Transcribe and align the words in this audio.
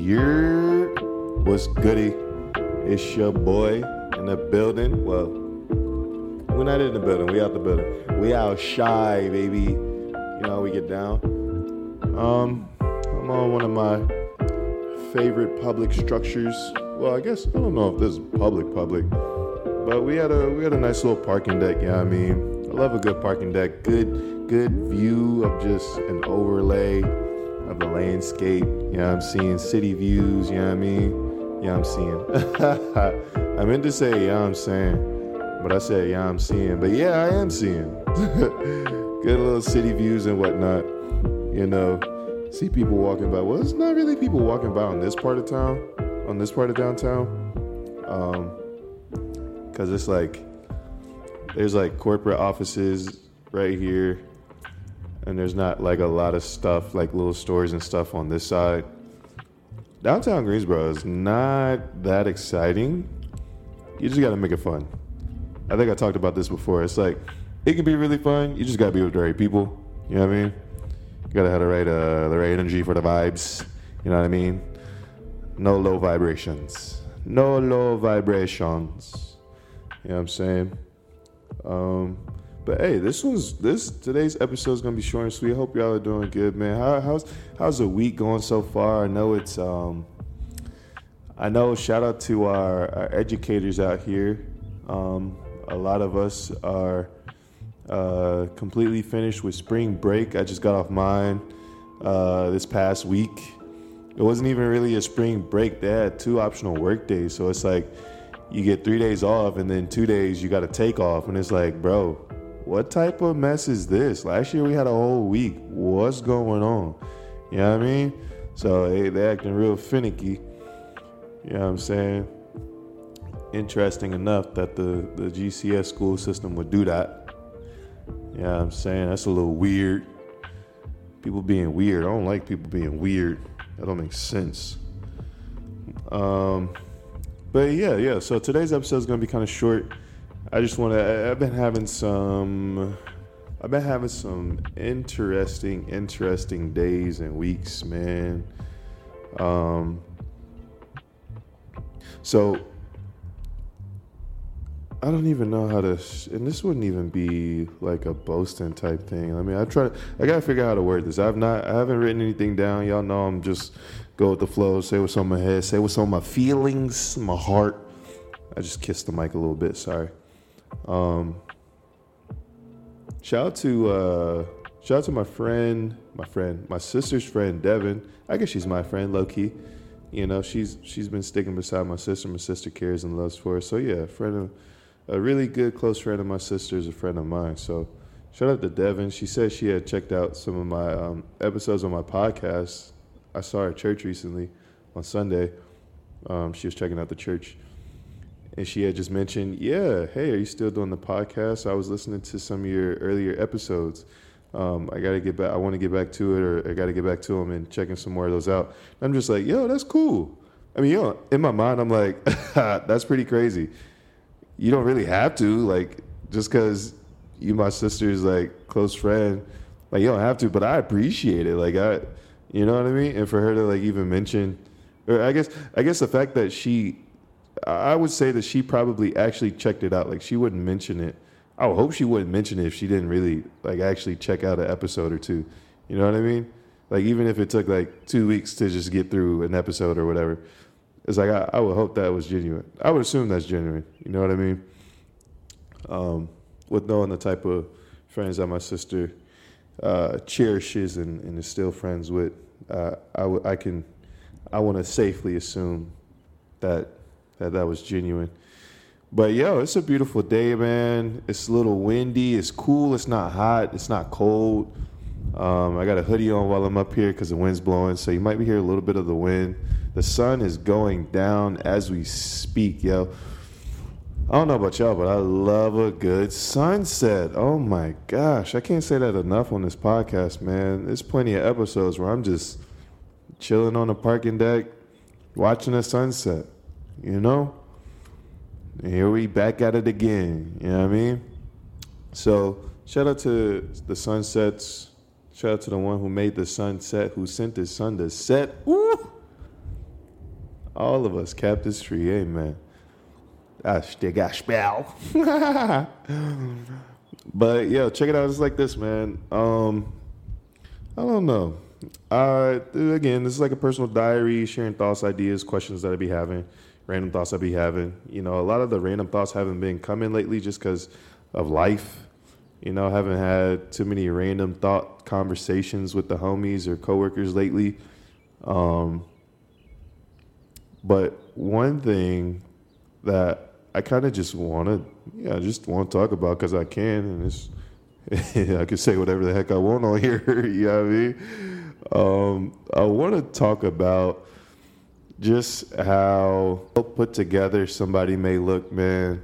Year 0.00 0.94
was 1.44 1.66
goody. 1.66 2.14
It's 2.90 3.14
your 3.14 3.32
boy 3.32 3.82
in 4.16 4.24
the 4.24 4.48
building. 4.50 5.04
Well, 5.04 5.26
we're 5.26 6.64
not 6.64 6.80
in 6.80 6.94
the 6.94 7.00
building. 7.00 7.26
We 7.26 7.38
out 7.38 7.52
the 7.52 7.58
building. 7.58 8.18
We 8.18 8.32
out 8.32 8.58
shy, 8.58 9.28
baby. 9.28 9.72
You 9.72 10.40
know 10.40 10.48
how 10.48 10.60
we 10.62 10.70
get 10.70 10.88
down. 10.88 11.20
Um, 12.16 12.66
I'm 12.80 13.30
on 13.30 13.52
one 13.52 13.60
of 13.60 13.70
my 13.70 13.98
favorite 15.12 15.60
public 15.60 15.92
structures. 15.92 16.56
Well, 16.96 17.14
I 17.14 17.20
guess 17.20 17.46
I 17.48 17.50
don't 17.50 17.74
know 17.74 17.94
if 17.94 18.00
this 18.00 18.14
is 18.14 18.20
public 18.38 18.74
public, 18.74 19.08
but 19.10 20.02
we 20.02 20.16
had 20.16 20.30
a 20.30 20.48
we 20.48 20.64
had 20.64 20.72
a 20.72 20.80
nice 20.80 21.04
little 21.04 21.22
parking 21.22 21.60
deck. 21.60 21.76
Yeah, 21.82 22.00
I 22.00 22.04
mean, 22.04 22.70
I 22.70 22.72
love 22.72 22.94
a 22.94 22.98
good 22.98 23.20
parking 23.20 23.52
deck. 23.52 23.82
Good 23.82 24.48
good 24.48 24.72
view 24.88 25.44
of 25.44 25.62
just 25.62 25.98
an 25.98 26.24
overlay 26.24 27.02
of 27.02 27.78
the 27.78 27.86
landscape. 27.86 28.64
You 28.90 28.98
know, 28.98 29.12
I'm 29.12 29.20
seeing 29.20 29.58
city 29.58 29.94
views. 29.94 30.50
You 30.50 30.56
know 30.56 30.66
what 30.66 30.72
I 30.72 30.74
mean? 30.74 31.62
Yeah, 31.62 31.76
I'm 31.76 31.84
seeing. 31.84 33.58
I 33.58 33.64
meant 33.64 33.82
to 33.84 33.92
say, 33.92 34.26
yeah, 34.26 34.42
I'm 34.42 34.54
saying, 34.54 34.96
but 35.62 35.72
I 35.72 35.78
said, 35.78 36.08
yeah, 36.08 36.26
I'm 36.26 36.38
seeing. 36.38 36.80
But 36.80 36.90
yeah, 36.90 37.10
I 37.10 37.28
am 37.28 37.50
seeing. 37.50 37.94
good 39.22 39.38
little 39.38 39.60
city 39.60 39.92
views 39.92 40.26
and 40.26 40.38
whatnot. 40.38 40.84
You 41.54 41.66
know, 41.66 42.00
see 42.50 42.68
people 42.68 42.96
walking 42.96 43.30
by. 43.30 43.40
Well, 43.40 43.60
it's 43.60 43.72
not 43.72 43.94
really 43.94 44.16
people 44.16 44.40
walking 44.40 44.72
by 44.72 44.82
on 44.82 45.00
this 45.00 45.14
part 45.14 45.38
of 45.38 45.46
town, 45.46 45.78
on 46.28 46.38
this 46.38 46.50
part 46.52 46.70
of 46.70 46.76
downtown, 46.76 47.26
um, 48.06 48.50
because 49.70 49.92
it's 49.92 50.08
like 50.08 50.42
there's 51.54 51.74
like 51.74 51.98
corporate 51.98 52.38
offices 52.38 53.18
right 53.52 53.78
here, 53.78 54.20
and 55.26 55.38
there's 55.38 55.54
not 55.54 55.82
like 55.82 55.98
a 55.98 56.06
lot 56.06 56.34
of 56.34 56.42
stuff 56.42 56.94
like 56.94 57.12
little 57.12 57.34
stores 57.34 57.72
and 57.72 57.82
stuff 57.82 58.14
on 58.14 58.28
this 58.28 58.46
side. 58.46 58.84
Downtown 60.02 60.44
Greensboro 60.44 60.90
is 60.90 61.04
not 61.04 62.02
that 62.02 62.26
exciting. 62.26 63.08
You 63.98 64.08
just 64.08 64.20
got 64.20 64.30
to 64.30 64.36
make 64.36 64.52
it 64.52 64.56
fun. 64.56 64.88
I 65.68 65.76
think 65.76 65.90
I 65.90 65.94
talked 65.94 66.16
about 66.16 66.34
this 66.34 66.48
before. 66.48 66.82
It's 66.82 66.96
like 66.96 67.18
it 67.66 67.74
can 67.74 67.84
be 67.84 67.94
really 67.94 68.18
fun. 68.18 68.56
You 68.56 68.64
just 68.64 68.78
got 68.78 68.86
to 68.86 68.92
be 68.92 69.02
with 69.02 69.12
the 69.12 69.20
right 69.20 69.36
people. 69.36 69.78
You 70.08 70.16
know 70.16 70.26
what 70.26 70.34
I 70.34 70.42
mean? 70.42 70.54
You 71.30 71.34
gotta 71.34 71.50
have 71.50 71.60
the 71.60 71.66
right 71.66 71.86
uh, 71.86 72.28
the 72.28 72.36
right 72.36 72.50
energy 72.50 72.82
for 72.82 72.92
the 72.92 73.00
vibes. 73.00 73.64
You 74.04 74.10
know 74.10 74.16
what 74.16 74.24
I 74.24 74.28
mean? 74.28 74.60
No 75.56 75.78
low 75.78 75.96
vibrations. 75.96 77.02
No 77.24 77.60
low 77.60 77.96
vibrations. 77.96 79.36
You 80.02 80.08
know 80.08 80.14
what 80.16 80.20
I'm 80.22 80.28
saying? 80.28 80.78
Um, 81.64 82.18
but 82.64 82.80
hey, 82.80 82.98
this 82.98 83.24
was 83.24 83.56
this 83.58 83.90
today's 83.90 84.36
episode 84.40 84.72
is 84.72 84.82
gonna 84.82 84.96
be 84.96 85.02
short 85.02 85.24
and 85.24 85.32
sweet. 85.32 85.52
I 85.52 85.56
hope 85.56 85.76
y'all 85.76 85.94
are 85.94 85.98
doing 85.98 86.30
good, 86.30 86.56
man. 86.56 86.78
How, 86.78 87.00
how's 87.00 87.24
how's 87.58 87.78
the 87.78 87.88
week 87.88 88.16
going 88.16 88.42
so 88.42 88.62
far? 88.62 89.04
I 89.04 89.08
know 89.08 89.34
it's 89.34 89.58
um, 89.58 90.06
I 91.38 91.48
know. 91.48 91.74
Shout 91.74 92.02
out 92.02 92.20
to 92.22 92.44
our, 92.44 92.94
our 92.94 93.14
educators 93.14 93.80
out 93.80 94.00
here. 94.00 94.46
Um, 94.88 95.38
a 95.68 95.76
lot 95.76 96.02
of 96.02 96.16
us 96.16 96.52
are 96.62 97.08
uh, 97.88 98.46
completely 98.56 99.02
finished 99.02 99.42
with 99.42 99.54
spring 99.54 99.94
break. 99.94 100.36
I 100.36 100.44
just 100.44 100.60
got 100.60 100.74
off 100.74 100.90
mine 100.90 101.40
uh, 102.02 102.50
this 102.50 102.66
past 102.66 103.06
week. 103.06 103.54
It 104.16 104.22
wasn't 104.22 104.48
even 104.48 104.64
really 104.64 104.96
a 104.96 105.02
spring 105.02 105.40
break. 105.40 105.80
They 105.80 105.88
had 105.88 106.18
two 106.18 106.40
optional 106.40 106.74
work 106.74 107.06
days, 107.06 107.34
so 107.34 107.48
it's 107.48 107.64
like 107.64 107.90
you 108.50 108.62
get 108.62 108.84
three 108.84 108.98
days 108.98 109.22
off, 109.22 109.56
and 109.56 109.70
then 109.70 109.88
two 109.88 110.04
days 110.06 110.42
you 110.42 110.48
got 110.48 110.60
to 110.60 110.66
take 110.66 111.00
off, 111.00 111.28
and 111.28 111.38
it's 111.38 111.50
like, 111.50 111.80
bro, 111.80 112.20
what 112.70 112.88
type 112.88 113.20
of 113.20 113.36
mess 113.36 113.66
is 113.66 113.88
this? 113.88 114.24
Last 114.24 114.54
year 114.54 114.62
we 114.62 114.72
had 114.72 114.86
a 114.86 114.90
whole 114.90 115.26
week. 115.26 115.56
What's 115.58 116.20
going 116.20 116.62
on? 116.62 116.94
You 117.50 117.58
know 117.58 117.76
what 117.76 117.82
I 117.82 117.84
mean? 117.84 118.28
So 118.54 118.88
hey, 118.88 119.08
they're 119.08 119.32
acting 119.32 119.54
real 119.54 119.76
finicky. 119.76 120.38
You 121.44 121.50
know 121.50 121.58
what 121.58 121.66
I'm 121.66 121.78
saying? 121.78 122.28
Interesting 123.52 124.12
enough 124.12 124.54
that 124.54 124.76
the, 124.76 125.04
the 125.16 125.24
GCS 125.24 125.86
school 125.86 126.16
system 126.16 126.54
would 126.54 126.70
do 126.70 126.84
that. 126.84 127.34
Yeah, 128.38 128.60
I'm 128.60 128.70
saying 128.70 129.08
that's 129.08 129.24
a 129.24 129.30
little 129.30 129.56
weird. 129.56 130.06
People 131.22 131.42
being 131.42 131.74
weird. 131.74 132.04
I 132.04 132.06
don't 132.06 132.24
like 132.24 132.46
people 132.46 132.70
being 132.70 133.00
weird. 133.00 133.40
That 133.78 133.86
don't 133.86 134.00
make 134.00 134.12
sense. 134.12 134.78
Um, 136.12 136.72
but 137.50 137.72
yeah, 137.72 137.96
yeah. 137.96 138.20
So 138.20 138.38
today's 138.38 138.72
episode 138.72 138.98
is 138.98 139.06
gonna 139.06 139.18
be 139.18 139.26
kind 139.26 139.42
of 139.42 139.50
short. 139.50 139.92
I 140.52 140.60
just 140.60 140.78
want 140.78 140.94
to. 140.94 141.30
I've 141.30 141.38
been 141.38 141.54
having 141.54 141.86
some. 141.86 142.96
I've 143.62 143.70
been 143.70 143.82
having 143.82 144.08
some 144.08 144.58
interesting, 144.76 145.88
interesting 145.88 146.72
days 146.72 147.20
and 147.20 147.36
weeks, 147.36 147.84
man. 147.84 148.44
Um. 149.38 150.02
So 152.22 152.58
I 155.02 155.10
don't 155.10 155.26
even 155.26 155.48
know 155.48 155.66
how 155.66 155.80
to, 155.80 155.98
and 156.30 156.46
this 156.46 156.62
wouldn't 156.62 156.84
even 156.84 157.08
be 157.08 157.66
like 157.80 158.04
a 158.04 158.12
boasting 158.12 158.74
type 158.74 159.08
thing. 159.08 159.34
I 159.34 159.40
mean, 159.40 159.56
I 159.56 159.64
try, 159.64 159.90
I 160.18 160.26
gotta 160.26 160.42
figure 160.42 160.62
out 160.62 160.68
how 160.68 160.74
to 160.74 160.82
word 160.82 161.06
this. 161.06 161.18
I've 161.18 161.38
not, 161.38 161.64
I 161.64 161.74
haven't 161.74 161.96
written 161.96 162.20
anything 162.20 162.54
down. 162.54 162.86
Y'all 162.86 163.02
know 163.02 163.26
I'm 163.26 163.40
just 163.40 163.72
go 164.18 164.30
with 164.30 164.40
the 164.40 164.46
flow, 164.46 164.82
say 164.82 164.98
what's 164.98 165.16
on 165.16 165.28
my 165.28 165.38
head, 165.38 165.64
say 165.64 165.78
what's 165.78 165.96
on 165.96 166.10
my 166.10 166.20
feelings, 166.20 167.16
my 167.16 167.36
heart. 167.36 167.80
I 168.54 168.60
just 168.60 168.82
kissed 168.82 169.06
the 169.06 169.12
mic 169.12 169.32
a 169.32 169.38
little 169.38 169.54
bit. 169.54 169.78
Sorry. 169.78 170.10
Um, 170.86 171.36
shout 173.22 173.46
out 173.46 173.56
to, 173.56 173.90
uh, 173.90 174.44
shout 174.82 174.98
out 174.98 175.04
to 175.04 175.12
my 175.12 175.24
friend, 175.24 175.96
my 176.14 176.24
friend, 176.26 176.68
my 176.68 176.78
sister's 176.78 177.24
friend, 177.24 177.62
Devin. 177.62 178.06
I 178.28 178.36
guess 178.36 178.48
she's 178.48 178.66
my 178.66 178.82
friend, 178.82 179.12
low 179.12 179.24
key. 179.24 179.52
You 180.10 180.26
know, 180.26 180.42
she's 180.42 180.78
she's 180.82 181.08
been 181.08 181.22
sticking 181.22 181.54
beside 181.54 181.86
my 181.86 181.96
sister. 181.96 182.26
My 182.28 182.36
sister 182.36 182.68
cares 182.68 183.04
and 183.04 183.16
loves 183.16 183.36
for 183.36 183.54
her. 183.54 183.60
So 183.60 183.76
yeah, 183.76 184.06
friend 184.06 184.36
of 184.36 184.50
a 185.08 185.20
really 185.20 185.46
good 185.46 185.74
close 185.74 185.98
friend 185.98 186.20
of 186.20 186.26
my 186.26 186.38
sister 186.38 186.76
is 186.76 186.86
a 186.86 186.92
friend 186.92 187.18
of 187.18 187.26
mine. 187.26 187.56
So 187.56 187.88
shout 188.32 188.48
out 188.48 188.62
to 188.62 188.68
Devin. 188.68 189.10
She 189.10 189.26
said 189.26 189.52
she 189.52 189.68
had 189.68 189.86
checked 189.86 190.12
out 190.12 190.36
some 190.36 190.56
of 190.56 190.66
my 190.66 190.92
um, 190.92 191.24
episodes 191.40 191.84
on 191.84 191.90
my 191.90 192.02
podcast. 192.02 192.92
I 193.34 193.40
saw 193.40 193.62
her 193.62 193.70
at 193.70 193.76
church 193.76 194.04
recently 194.04 194.50
on 194.94 195.02
Sunday. 195.02 195.52
Um, 196.28 196.52
she 196.52 196.66
was 196.66 196.74
checking 196.74 196.98
out 196.98 197.08
the 197.08 197.14
church. 197.14 197.56
And 198.56 198.66
she 198.66 198.82
had 198.82 198.96
just 198.96 199.10
mentioned, 199.10 199.58
yeah, 199.58 200.06
hey, 200.06 200.30
are 200.30 200.36
you 200.36 200.44
still 200.44 200.70
doing 200.70 200.90
the 200.90 200.96
podcast? 200.96 201.70
I 201.70 201.74
was 201.74 201.88
listening 201.88 202.20
to 202.22 202.38
some 202.38 202.60
of 202.60 202.66
your 202.66 202.94
earlier 202.94 203.40
episodes. 203.40 204.04
Um, 204.52 204.90
I 204.92 204.98
got 204.98 205.12
to 205.12 205.20
get 205.20 205.36
back. 205.36 205.52
I 205.52 205.56
want 205.56 205.74
to 205.74 205.78
get 205.78 205.92
back 205.92 206.10
to 206.12 206.36
it, 206.36 206.40
or 206.40 206.70
I 206.70 206.74
got 206.74 206.86
to 206.86 206.92
get 206.92 207.04
back 207.04 207.22
to 207.22 207.34
them 207.34 207.52
and 207.52 207.70
checking 207.70 207.96
some 207.96 208.12
more 208.12 208.26
of 208.26 208.32
those 208.32 208.48
out. 208.48 208.74
And 209.00 209.08
I'm 209.08 209.12
just 209.12 209.28
like, 209.28 209.46
yo, 209.46 209.68
that's 209.68 209.84
cool. 209.84 210.36
I 210.76 210.80
mean, 210.80 210.92
yo, 210.92 211.18
in 211.30 211.40
my 211.40 211.52
mind, 211.52 211.80
I'm 211.80 211.88
like, 211.88 212.24
that's 212.54 213.04
pretty 213.04 213.24
crazy 213.24 213.70
you 214.60 214.70
don't 214.70 214.84
really 214.84 215.06
have 215.06 215.34
to 215.34 215.66
like 215.66 216.00
just 216.30 216.50
because 216.50 216.92
you 217.40 217.54
my 217.54 217.70
sister's 217.70 218.22
like 218.22 218.68
close 218.68 218.94
friend 218.94 219.44
like 219.90 220.02
you 220.02 220.08
don't 220.08 220.20
have 220.20 220.36
to 220.36 220.50
but 220.50 220.62
i 220.62 220.76
appreciate 220.76 221.46
it 221.46 221.56
like 221.56 221.74
i 221.76 221.98
you 222.52 222.66
know 222.66 222.74
what 222.74 222.84
i 222.84 222.90
mean 222.90 223.16
and 223.16 223.26
for 223.26 223.40
her 223.40 223.54
to 223.54 223.62
like 223.62 223.80
even 223.80 224.06
mention 224.08 224.58
or 225.08 225.22
i 225.22 225.32
guess 225.32 225.48
i 225.76 225.82
guess 225.82 225.98
the 225.98 226.06
fact 226.06 226.34
that 226.34 226.52
she 226.52 226.98
i 227.66 227.94
would 227.94 228.10
say 228.10 228.30
that 228.30 228.42
she 228.42 228.62
probably 228.62 229.14
actually 229.16 229.50
checked 229.50 229.82
it 229.82 229.92
out 229.92 230.08
like 230.08 230.22
she 230.22 230.36
wouldn't 230.36 230.62
mention 230.62 231.00
it 231.00 231.16
i 231.58 231.66
would 231.66 231.76
hope 231.76 231.92
she 231.92 232.04
wouldn't 232.04 232.30
mention 232.30 232.58
it 232.58 232.66
if 232.66 232.74
she 232.74 232.86
didn't 232.86 233.08
really 233.08 233.42
like 233.62 233.80
actually 233.80 234.16
check 234.16 234.44
out 234.44 234.58
an 234.58 234.70
episode 234.70 235.12
or 235.12 235.18
two 235.18 235.44
you 235.88 235.96
know 235.96 236.04
what 236.04 236.14
i 236.14 236.20
mean 236.20 236.50
like 236.88 237.04
even 237.04 237.26
if 237.26 237.38
it 237.38 237.50
took 237.50 237.68
like 237.68 238.06
two 238.06 238.26
weeks 238.26 238.54
to 238.54 238.68
just 238.68 238.90
get 238.90 239.10
through 239.10 239.42
an 239.42 239.54
episode 239.54 239.98
or 239.98 240.06
whatever 240.06 240.38
it's 241.04 241.18
like 241.18 241.30
I, 241.30 241.48
I 241.54 241.60
would 241.60 241.74
hope 241.74 241.94
that 241.96 242.12
was 242.12 242.26
genuine. 242.26 242.70
I 242.80 242.90
would 242.90 243.02
assume 243.02 243.28
that's 243.28 243.44
genuine. 243.44 243.84
You 244.04 244.12
know 244.12 244.20
what 244.20 244.30
I 244.30 244.36
mean? 244.36 244.62
Um, 245.88 246.28
with 246.68 246.86
knowing 246.86 247.10
the 247.10 247.16
type 247.16 247.44
of 247.44 247.66
friends 248.06 248.36
that 248.36 248.46
my 248.46 248.58
sister 248.58 249.12
uh, 249.82 250.18
cherishes 250.20 250.98
and, 250.98 251.20
and, 251.24 251.38
is 251.38 251.46
still 251.46 251.72
friends 251.72 252.12
with, 252.12 252.32
uh, 252.68 252.92
I, 253.14 253.22
w- 253.22 253.42
I 253.44 253.56
can, 253.56 253.84
I 254.52 254.60
want 254.60 254.76
to 254.76 254.84
safely 254.84 255.36
assume 255.36 255.90
that, 256.60 256.86
that 257.40 257.52
that 257.52 257.66
was 257.66 257.82
genuine. 257.82 258.30
But 259.10 259.32
yo, 259.32 259.58
it's 259.58 259.74
a 259.74 259.82
beautiful 259.82 260.22
day, 260.22 260.54
man. 260.54 261.22
It's 261.26 261.48
a 261.48 261.52
little 261.52 261.80
windy. 261.80 262.36
It's 262.36 262.52
cool. 262.52 262.94
It's 262.94 263.08
not 263.08 263.32
hot. 263.32 263.74
It's 263.74 263.88
not 263.88 264.10
cold. 264.12 264.72
Um, 265.34 265.78
I 265.78 265.84
got 265.84 265.98
a 265.98 266.02
hoodie 266.02 266.30
on 266.30 266.48
while 266.48 266.64
I'm 266.64 266.76
up 266.76 266.94
here 266.94 267.12
because 267.12 267.30
the 267.30 267.36
wind's 267.36 267.60
blowing, 267.60 267.96
so 267.96 268.10
you 268.10 268.20
might 268.20 268.38
be 268.38 268.44
hearing 268.44 268.62
a 268.62 268.66
little 268.66 268.82
bit 268.82 268.96
of 268.96 269.06
the 269.06 269.14
wind. 269.14 269.56
The 269.94 270.02
sun 270.02 270.40
is 270.40 270.56
going 270.58 271.06
down 271.06 271.56
as 271.58 271.90
we 271.90 272.04
speak, 272.04 272.84
yo. 272.84 273.12
I 274.28 274.34
don't 274.34 274.48
know 274.48 274.54
about 274.54 274.78
y'all, 274.78 274.94
but 274.94 275.08
I 275.08 275.16
love 275.16 275.76
a 275.76 275.90
good 275.90 276.32
sunset. 276.32 277.32
Oh 277.34 277.58
my 277.58 277.96
gosh, 278.06 278.54
I 278.54 278.60
can't 278.60 278.84
say 278.84 278.98
that 278.98 279.16
enough 279.16 279.52
on 279.52 279.62
this 279.62 279.74
podcast, 279.74 280.40
man. 280.40 280.86
There's 280.86 281.02
plenty 281.02 281.34
of 281.34 281.44
episodes 281.44 281.98
where 281.98 282.10
I'm 282.10 282.22
just 282.22 282.60
chilling 283.40 283.76
on 283.76 283.88
the 283.88 283.94
parking 283.94 284.38
deck, 284.38 284.66
watching 285.34 285.74
a 285.74 285.82
sunset. 285.82 286.46
You 287.02 287.20
know, 287.20 287.54
here 288.82 289.10
we 289.10 289.26
back 289.26 289.60
at 289.62 289.74
it 289.74 289.88
again. 289.88 290.58
You 290.60 290.68
know 290.68 290.78
what 290.78 290.84
I 290.84 290.88
mean? 290.88 291.22
So 292.12 292.70
shout 292.84 293.06
out 293.06 293.18
to 293.20 293.68
the 293.86 293.96
sunsets 293.96 294.90
Shout 295.40 295.52
out 295.52 295.60
to 295.62 295.70
the 295.70 295.78
one 295.78 295.98
who 295.98 296.10
made 296.10 296.34
the 296.34 296.44
sun 296.44 296.80
set, 296.80 297.12
who 297.12 297.24
sent 297.26 297.56
his 297.56 297.70
sun 297.70 297.96
to 297.96 298.10
set. 298.10 298.56
All 300.76 301.06
of 301.06 301.16
us 301.16 301.32
kept 301.32 301.64
this 301.64 301.80
tree. 301.80 302.10
Amen. 302.10 302.56
That's 303.62 303.94
the 303.94 304.12
gospel. 304.12 304.84
but 307.32 307.68
yeah, 307.68 307.88
check 307.88 308.10
it 308.10 308.14
out. 308.14 308.28
It's 308.28 308.38
like 308.38 308.58
this, 308.58 308.76
man. 308.76 309.18
Um, 309.32 309.94
I 310.94 311.00
don't 311.04 311.24
know. 311.24 311.56
Uh, 312.10 312.60
again, 312.74 313.24
this 313.24 313.32
is 313.32 313.40
like 313.40 313.52
a 313.52 313.56
personal 313.56 313.88
diary, 313.88 314.44
sharing 314.44 314.74
thoughts, 314.74 315.02
ideas, 315.04 315.42
questions 315.42 315.80
that 315.80 315.92
I 315.94 315.96
be 315.96 316.08
having, 316.08 316.46
random 316.90 317.10
thoughts 317.12 317.32
I 317.32 317.36
be 317.36 317.52
having. 317.52 317.94
You 318.08 318.20
know, 318.20 318.40
a 318.40 318.42
lot 318.42 318.60
of 318.60 318.68
the 318.68 318.80
random 318.80 319.06
thoughts 319.06 319.32
haven't 319.32 319.60
been 319.60 319.78
coming 319.78 320.12
lately 320.12 320.40
just 320.40 320.58
because 320.58 320.88
of 321.32 321.48
life. 321.48 322.06
You 322.60 322.72
know, 322.72 322.88
I 322.88 322.90
haven't 322.90 323.16
had 323.16 323.72
too 323.72 323.84
many 323.84 324.08
random 324.08 324.54
thought 324.54 325.06
conversations 325.06 325.94
with 325.94 326.08
the 326.08 326.16
homies 326.16 326.66
or 326.66 326.76
coworkers 326.76 327.34
lately. 327.34 327.78
Um, 328.44 329.04
but 330.82 331.16
one 331.36 331.80
thing 331.80 332.42
that 333.04 333.52
I 333.74 333.80
kind 333.80 334.04
of 334.04 334.12
just 334.12 334.34
want 334.34 334.68
to, 334.68 334.84
yeah, 335.16 335.36
I 335.36 335.38
just 335.38 335.68
want 335.68 335.90
to 335.90 335.98
talk 335.98 336.12
about 336.12 336.38
because 336.38 336.54
I 336.54 336.64
can, 336.64 337.04
and 337.04 337.26
it's, 337.26 337.48
I 338.36 338.64
can 338.64 338.76
say 338.76 338.96
whatever 338.96 339.24
the 339.24 339.32
heck 339.32 339.52
I 339.52 339.56
want 339.56 339.84
on 339.84 340.00
here. 340.00 340.22
you 340.46 340.66
know 340.66 340.82
what 340.82 340.86
I 340.86 340.92
mean? 340.92 341.74
Um, 341.92 342.58
I 342.74 342.82
want 342.82 343.14
to 343.14 343.22
talk 343.38 343.62
about 343.62 344.26
just 345.20 345.74
how 345.74 346.62
put 346.74 347.12
together 347.12 347.66
somebody 347.66 348.16
may 348.16 348.38
look, 348.38 348.72
man. 348.72 349.22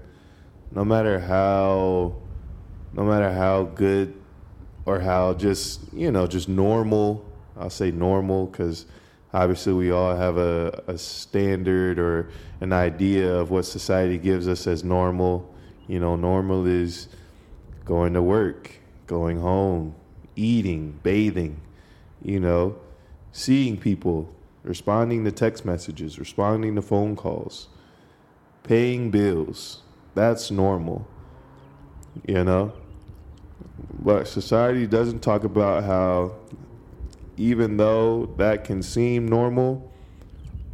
No 0.70 0.84
matter 0.84 1.18
how, 1.18 2.16
no 2.92 3.04
matter 3.04 3.32
how 3.32 3.64
good 3.64 4.14
or 4.84 5.00
how 5.00 5.34
just 5.34 5.80
you 5.92 6.10
know 6.10 6.26
just 6.26 6.48
normal. 6.48 7.24
I'll 7.58 7.70
say 7.70 7.90
normal 7.90 8.46
because 8.46 8.86
obviously 9.34 9.72
we 9.72 9.90
all 9.90 10.14
have 10.14 10.36
a, 10.36 10.82
a 10.86 10.96
standard 10.96 11.98
or 11.98 12.30
an 12.60 12.72
idea 12.72 13.34
of 13.34 13.50
what 13.50 13.64
society 13.64 14.18
gives 14.18 14.48
us 14.48 14.66
as 14.66 14.84
normal. 14.84 15.52
You 15.88 16.00
know, 16.00 16.16
normal 16.16 16.66
is 16.66 17.08
going 17.84 18.14
to 18.14 18.22
work, 18.22 18.72
going 19.06 19.40
home, 19.40 19.94
eating, 20.34 20.98
bathing, 21.02 21.60
you 22.22 22.40
know, 22.40 22.76
seeing 23.32 23.78
people, 23.78 24.28
responding 24.66 25.24
to 25.24 25.32
text 25.32 25.64
messages, 25.64 26.18
responding 26.18 26.74
to 26.74 26.82
phone 26.82 27.14
calls, 27.16 27.68
paying 28.64 29.10
bills. 29.10 29.82
That's 30.14 30.50
normal, 30.50 31.06
you 32.26 32.42
know? 32.42 32.72
But 34.00 34.26
society 34.26 34.86
doesn't 34.86 35.20
talk 35.20 35.44
about 35.44 35.84
how 35.84 36.34
even 37.36 37.76
though 37.76 38.26
that 38.38 38.64
can 38.64 38.82
seem 38.82 39.28
normal, 39.28 39.92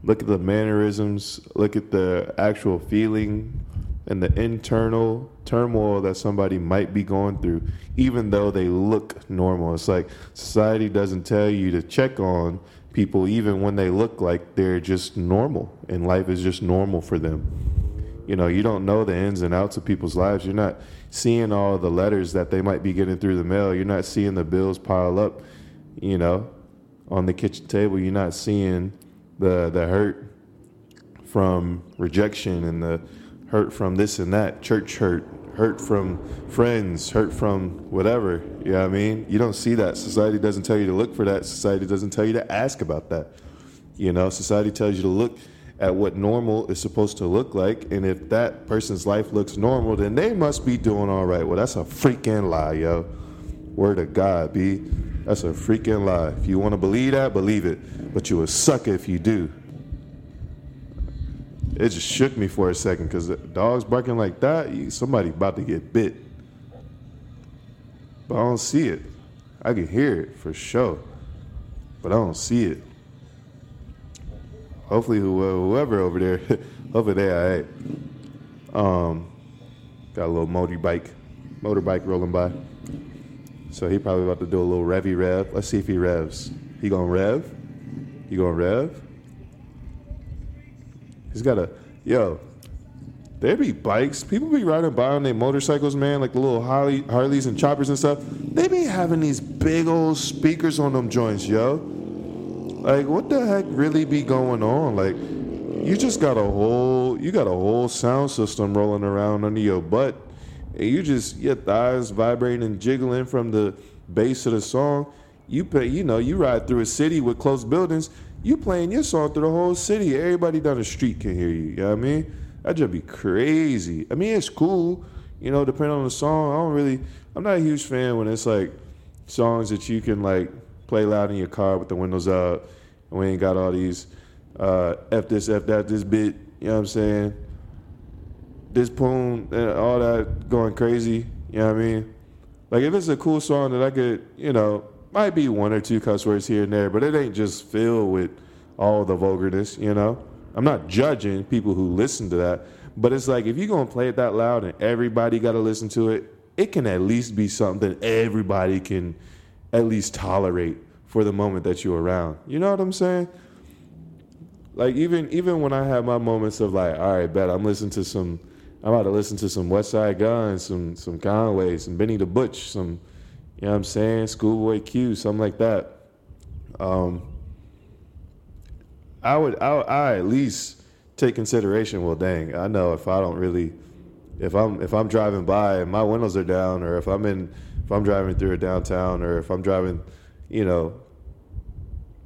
look 0.05 0.23
at 0.23 0.29
the 0.29 0.39
mannerisms, 0.39 1.41
look 1.55 1.77
at 1.77 1.91
the 1.91 2.35
actual 2.39 2.79
feeling 2.79 3.61
and 4.07 4.23
the 4.23 4.33
internal 4.41 5.31
turmoil 5.45 6.01
that 6.01 6.17
somebody 6.17 6.59
might 6.59 6.95
be 6.95 7.03
going 7.03 7.39
through, 7.39 7.63
even 7.97 8.31
though 8.31 8.51
they 8.51 8.69
look 8.69 9.29
normal. 9.29 9.75
It's 9.75 9.89
like 9.89 10.09
society 10.35 10.89
doesn't 10.89 11.25
tell 11.25 11.51
you 11.51 11.71
to 11.73 11.83
check 11.83 12.19
on 12.19 12.59
people 12.93 13.27
even 13.29 13.61
when 13.61 13.77
they 13.77 13.91
look 13.91 14.21
like 14.21 14.55
they're 14.55 14.81
just 14.81 15.17
normal 15.17 15.77
and 15.89 16.07
life 16.07 16.29
is 16.29 16.43
just 16.43 16.63
normal 16.63 17.01
for 17.01 17.19
them. 17.19 18.25
You 18.27 18.37
know, 18.37 18.47
you 18.47 18.63
don't 18.63 18.85
know 18.85 19.05
the 19.05 19.17
ins 19.17 19.43
and 19.43 19.53
outs 19.53 19.77
of 19.77 19.85
people's 19.85 20.15
lives. 20.15 20.45
You're 20.45 20.55
not 20.55 20.81
seeing 21.11 21.53
all 21.53 21.77
the 21.79 21.91
letters 21.91 22.33
that 22.35 22.51
they 22.51 22.63
might 22.63 22.83
be 22.83 22.93
getting 22.93 23.19
through 23.19 23.37
the 23.37 23.45
mail. 23.45 23.75
You're 23.75 23.85
not 23.85 24.05
seeing 24.05 24.35
the 24.35 24.45
bills 24.45 24.79
pile 24.79 25.19
up 25.19 25.43
you 26.01 26.19
know, 26.19 26.51
on 27.09 27.27
the 27.27 27.33
kitchen 27.33 27.67
table. 27.67 27.99
You're 27.99 28.13
not 28.13 28.35
seeing 28.35 28.93
the 29.39 29.71
the 29.71 29.87
hurt 29.87 30.35
from 31.25 31.83
rejection 31.99 32.65
and 32.65 32.83
the 32.83 33.01
hurt 33.49 33.73
from 33.73 33.97
this 33.97 34.19
and 34.19 34.33
that, 34.33 34.63
church 34.63 34.97
hurt, 34.97 35.27
hurt 35.55 35.81
from 35.81 36.19
friends, 36.49 37.11
hurt 37.11 37.33
from 37.33 37.91
whatever. 37.91 38.43
You 38.65 38.73
know 38.73 38.81
what 38.81 38.87
I 38.87 38.89
mean? 38.89 39.27
You 39.29 39.39
don't 39.39 39.55
see 39.55 39.75
that. 39.75 39.97
Society 39.97 40.39
doesn't 40.39 40.63
tell 40.63 40.79
you 40.79 40.87
to 40.87 40.93
look 40.93 41.15
for 41.15 41.25
that. 41.25 41.45
Society 41.45 41.87
doesn't 41.87 42.11
tell 42.11 42.25
you 42.25 42.33
to 42.35 42.53
ask 42.53 42.81
about 42.81 43.11
that. 43.11 43.29
You 43.97 44.13
know, 44.13 44.31
society 44.31 44.71
tells 44.71 44.97
you 44.97 45.03
to 45.03 45.09
look 45.09 45.39
at 45.79 45.95
what 45.95 46.17
normal 46.17 46.71
is 46.71 46.81
supposed 46.81 47.19
to 47.19 47.27
look 47.27 47.55
like. 47.55 47.91
And 47.93 48.07
if 48.07 48.29
that 48.31 48.67
person's 48.67 49.07
life 49.07 49.33
looks 49.33 49.57
normal, 49.57 49.97
then 49.97 50.15
they 50.15 50.33
must 50.33 50.65
be 50.65 50.79
doing 50.79 51.11
all 51.11 51.27
right. 51.27 51.47
Well, 51.47 51.57
that's 51.57 51.77
a 51.77 51.85
freaking 51.85 52.49
lie, 52.49 52.75
yo. 52.75 53.05
Word 53.75 53.99
of 53.99 54.15
God, 54.15 54.53
B. 54.53 54.83
That's 55.25 55.45
a 55.45 55.49
freaking 55.49 56.05
lie. 56.05 56.29
If 56.29 56.47
you 56.47 56.59
want 56.59 56.73
to 56.73 56.77
believe 56.77 57.13
that, 57.13 57.33
believe 57.33 57.67
it. 57.67 58.15
But 58.15 58.31
you 58.31 58.43
a 58.43 58.47
sucker 58.47 58.95
if 58.95 59.09
you 59.09 59.19
do. 59.19 59.53
It 61.83 61.89
just 61.89 62.07
shook 62.07 62.37
me 62.37 62.47
for 62.47 62.71
a 62.71 62.75
second 62.77 63.07
because 63.07 63.27
dogs 63.27 63.83
barking 63.83 64.17
like 64.17 64.39
that, 64.39 64.93
somebody 64.93 65.31
about 65.31 65.57
to 65.57 65.63
get 65.63 65.93
bit. 65.93 66.15
But 68.29 68.37
I 68.37 68.39
don't 68.39 68.59
see 68.59 68.87
it. 68.87 69.03
I 69.63 69.75
can 69.75 69.89
hear 69.89 70.21
it 70.21 70.37
for 70.37 70.55
sure, 70.55 71.01
but 72.01 72.13
I 72.13 72.15
don't 72.15 72.37
see 72.37 72.67
it. 72.67 72.85
Hopefully, 74.85 75.19
whoever 75.19 75.99
over 75.99 76.21
there, 76.21 76.41
over 76.95 77.15
there, 77.15 77.65
all 78.75 78.85
right. 78.85 79.09
Um, 79.09 79.33
got 80.15 80.27
a 80.27 80.29
little 80.29 80.47
motorbike, 80.47 81.11
motorbike 81.63 82.07
rolling 82.07 82.31
by. 82.31 82.53
So 83.73 83.89
he 83.89 83.99
probably 83.99 84.23
about 84.23 84.39
to 84.39 84.47
do 84.47 84.61
a 84.61 84.63
little 84.63 84.85
revy 84.85 85.19
rev. 85.19 85.53
Let's 85.53 85.67
see 85.67 85.81
if 85.81 85.89
he 85.89 85.99
revs. 85.99 86.53
He 86.81 86.89
gonna 86.89 87.07
rev? 87.07 87.53
He 88.31 88.37
gonna 88.37 88.53
rev? 88.53 89.03
He's 91.33 91.43
got 91.43 91.59
a 91.59 91.71
yo. 92.05 92.41
There 93.41 93.57
be 93.57 93.73
bikes. 93.73 94.23
People 94.23 94.49
be 94.51 94.63
riding 94.63 94.93
by 94.93 95.09
on 95.09 95.25
their 95.25 95.35
motorcycles, 95.35 95.97
man, 95.97 96.21
like 96.21 96.33
the 96.33 96.39
little 96.39 96.63
Harley, 96.63 97.03
Harleys 97.03 97.47
and 97.47 97.59
choppers 97.59 97.89
and 97.89 97.99
stuff. 97.99 98.21
They 98.23 98.69
be 98.69 98.85
having 98.85 99.19
these 99.19 99.41
big 99.41 99.89
old 99.89 100.17
speakers 100.17 100.79
on 100.79 100.93
them 100.93 101.11
joints, 101.11 101.47
yo. 101.47 101.75
Like, 101.75 103.07
what 103.07 103.29
the 103.29 103.45
heck 103.45 103.65
really 103.69 104.05
be 104.05 104.23
going 104.23 104.63
on? 104.63 104.95
Like, 104.95 105.17
you 105.85 105.97
just 105.97 106.21
got 106.21 106.37
a 106.37 106.45
whole, 106.45 107.21
you 107.21 107.33
got 107.33 107.49
a 107.49 107.51
whole 107.51 107.89
sound 107.89 108.31
system 108.31 108.77
rolling 108.77 109.03
around 109.03 109.45
under 109.45 109.61
your 109.61 109.83
butt 109.83 110.15
and 110.75 110.89
you 110.89 111.03
just 111.03 111.37
your 111.37 111.55
thighs 111.55 112.11
vibrating 112.11 112.63
and 112.63 112.81
jiggling 112.81 113.25
from 113.25 113.51
the 113.51 113.75
bass 114.13 114.47
of 114.47 114.53
the 114.53 114.61
song. 114.61 115.07
You 115.49 115.65
pay, 115.65 115.87
you 115.87 116.05
know, 116.05 116.19
you 116.19 116.37
ride 116.37 116.67
through 116.67 116.81
a 116.81 116.87
city 116.87 117.21
with 117.21 117.39
close 117.39 117.65
buildings. 117.65 118.11
You 118.43 118.57
playing 118.57 118.91
your 118.93 119.03
song 119.03 119.33
through 119.33 119.43
the 119.43 119.51
whole 119.51 119.75
city. 119.75 120.17
Everybody 120.17 120.61
down 120.61 120.79
the 120.79 120.85
street 120.85 121.21
can 121.21 121.35
hear 121.35 121.49
you. 121.49 121.63
You 121.63 121.77
know 121.77 121.89
what 121.91 121.93
I 121.93 121.97
mean? 121.97 122.35
That'd 122.63 122.79
just 122.79 122.93
be 122.93 123.01
crazy. 123.01 124.07
I 124.11 124.15
mean, 124.15 124.37
it's 124.37 124.49
cool, 124.49 125.05
you 125.41 125.51
know, 125.51 125.65
depending 125.65 125.97
on 125.97 126.05
the 126.05 126.11
song. 126.11 126.53
I 126.53 126.57
don't 126.57 126.73
really, 126.73 127.01
I'm 127.35 127.45
not 127.45 127.57
a 127.57 127.61
huge 127.61 127.85
fan 127.85 128.17
when 128.17 128.29
it's 128.29 128.47
like 128.47 128.73
songs 129.27 129.71
that 129.71 129.89
you 129.89 130.01
can 130.01 130.23
like 130.23 130.51
play 130.87 131.05
loud 131.05 131.31
in 131.31 131.37
your 131.37 131.49
car 131.49 131.79
with 131.79 131.89
the 131.89 131.97
windows 131.97 132.29
up, 132.29 132.69
and 133.11 133.21
we 133.21 133.29
ain't 133.29 133.41
got 133.41 133.57
all 133.57 133.73
these 133.73 134.07
uh, 134.59 134.95
f 135.11 135.29
this, 135.29 135.49
f 135.49 135.67
that, 135.67 135.89
this 135.89 136.05
bit. 136.05 136.37
You 136.61 136.69
know 136.69 136.75
what 136.75 136.79
I'm 136.81 136.87
saying? 136.87 137.37
this 138.73 138.89
poem 138.89 139.49
and 139.53 139.71
all 139.71 139.99
that 139.99 140.49
going 140.49 140.75
crazy. 140.75 141.27
You 141.51 141.59
know 141.59 141.73
what 141.73 141.77
I 141.77 141.85
mean? 141.85 142.15
Like 142.71 142.83
if 142.83 142.95
it's 142.95 143.09
a 143.09 143.17
cool 143.17 143.41
song 143.41 143.73
that 143.73 143.83
I 143.83 143.91
could, 143.91 144.27
you 144.37 144.53
know, 144.53 144.85
might 145.13 145.35
be 145.35 145.49
one 145.49 145.73
or 145.73 145.81
two 145.81 146.01
cuss 146.01 146.27
words 146.27 146.47
here 146.47 146.65
and 146.65 146.73
there, 146.73 146.91
but 146.91 147.03
it 147.03 147.15
ain't 147.15 147.35
just 147.35 147.67
filled 147.67 148.11
with 148.11 148.31
all 148.79 149.05
the 149.05 149.15
vulgarness. 149.15 149.77
You 149.79 149.95
know, 149.95 150.23
I'm 150.55 150.65
not 150.65 150.89
judging 150.89 151.45
people 151.45 151.75
who 151.75 151.93
listen 151.93 152.31
to 152.31 152.37
that, 152.37 152.63
but 152.97 153.13
it's 153.13 153.29
like 153.29 153.47
if 153.47 153.57
you're 153.57 153.69
gonna 153.69 153.87
play 153.87 154.09
it 154.09 154.17
that 154.17 154.35
loud 154.35 154.65
and 154.65 154.81
everybody 154.83 155.39
got 155.39 155.53
to 155.53 155.59
listen 155.59 155.89
to 155.91 156.11
it, 156.11 156.35
it 156.57 156.73
can 156.73 156.87
at 156.87 157.01
least 157.01 157.37
be 157.37 157.49
something 157.49 157.97
everybody 158.03 158.81
can 158.81 159.15
at 159.73 159.85
least 159.87 160.15
tolerate 160.15 160.77
for 161.07 161.25
the 161.25 161.33
moment 161.33 161.65
that 161.65 161.85
you're 161.85 162.01
around. 162.01 162.39
You 162.47 162.59
know 162.59 162.71
what 162.71 162.81
I'm 162.81 162.93
saying? 162.93 163.29
Like 164.75 164.95
even 164.97 165.31
even 165.31 165.61
when 165.61 165.73
I 165.73 165.87
have 165.87 166.05
my 166.05 166.19
moments 166.19 166.61
of 166.61 166.73
like, 166.73 166.99
all 166.99 167.19
right, 167.19 167.27
bet 167.33 167.51
I'm 167.51 167.65
listening 167.65 167.91
to 167.91 168.05
some 168.05 168.41
I'm 168.83 168.93
about 168.93 169.05
to 169.05 169.11
listen 169.11 169.37
to 169.39 169.49
some 169.49 169.69
Westside 169.69 170.19
Gunn, 170.19 170.59
some 170.59 170.97
some 170.97 171.19
Conway, 171.19 171.77
some 171.79 171.97
Benny 171.97 172.17
the 172.17 172.27
Butch, 172.27 172.71
some 172.71 172.99
you 173.63 173.67
know 173.67 173.75
what 173.75 173.77
I'm 173.77 173.85
saying, 173.85 174.27
Schoolboy 174.27 174.81
Q, 174.81 175.15
something 175.15 175.39
like 175.39 175.59
that. 175.59 175.99
Um, 176.81 177.23
I 179.23 179.37
would 179.37 179.63
I, 179.63 179.69
I 179.83 180.19
at 180.19 180.27
least 180.27 180.83
take 181.17 181.37
consideration. 181.37 182.05
Well, 182.05 182.17
dang, 182.17 182.57
I 182.57 182.67
know 182.67 182.93
if 182.93 183.07
I 183.07 183.21
don't 183.21 183.37
really, 183.37 183.73
if 184.41 184.55
I'm 184.55 184.83
if 184.83 184.93
I'm 184.93 185.07
driving 185.07 185.45
by 185.45 185.77
and 185.77 185.93
my 185.93 186.03
windows 186.03 186.37
are 186.37 186.43
down, 186.43 186.83
or 186.83 186.97
if 186.97 187.07
I'm 187.07 187.25
in 187.25 187.55
if 187.85 187.93
I'm 187.93 188.03
driving 188.03 188.35
through 188.35 188.51
a 188.51 188.57
downtown, 188.57 189.23
or 189.23 189.39
if 189.39 189.49
I'm 189.49 189.63
driving, 189.63 190.03
you 190.49 190.65
know, 190.65 191.01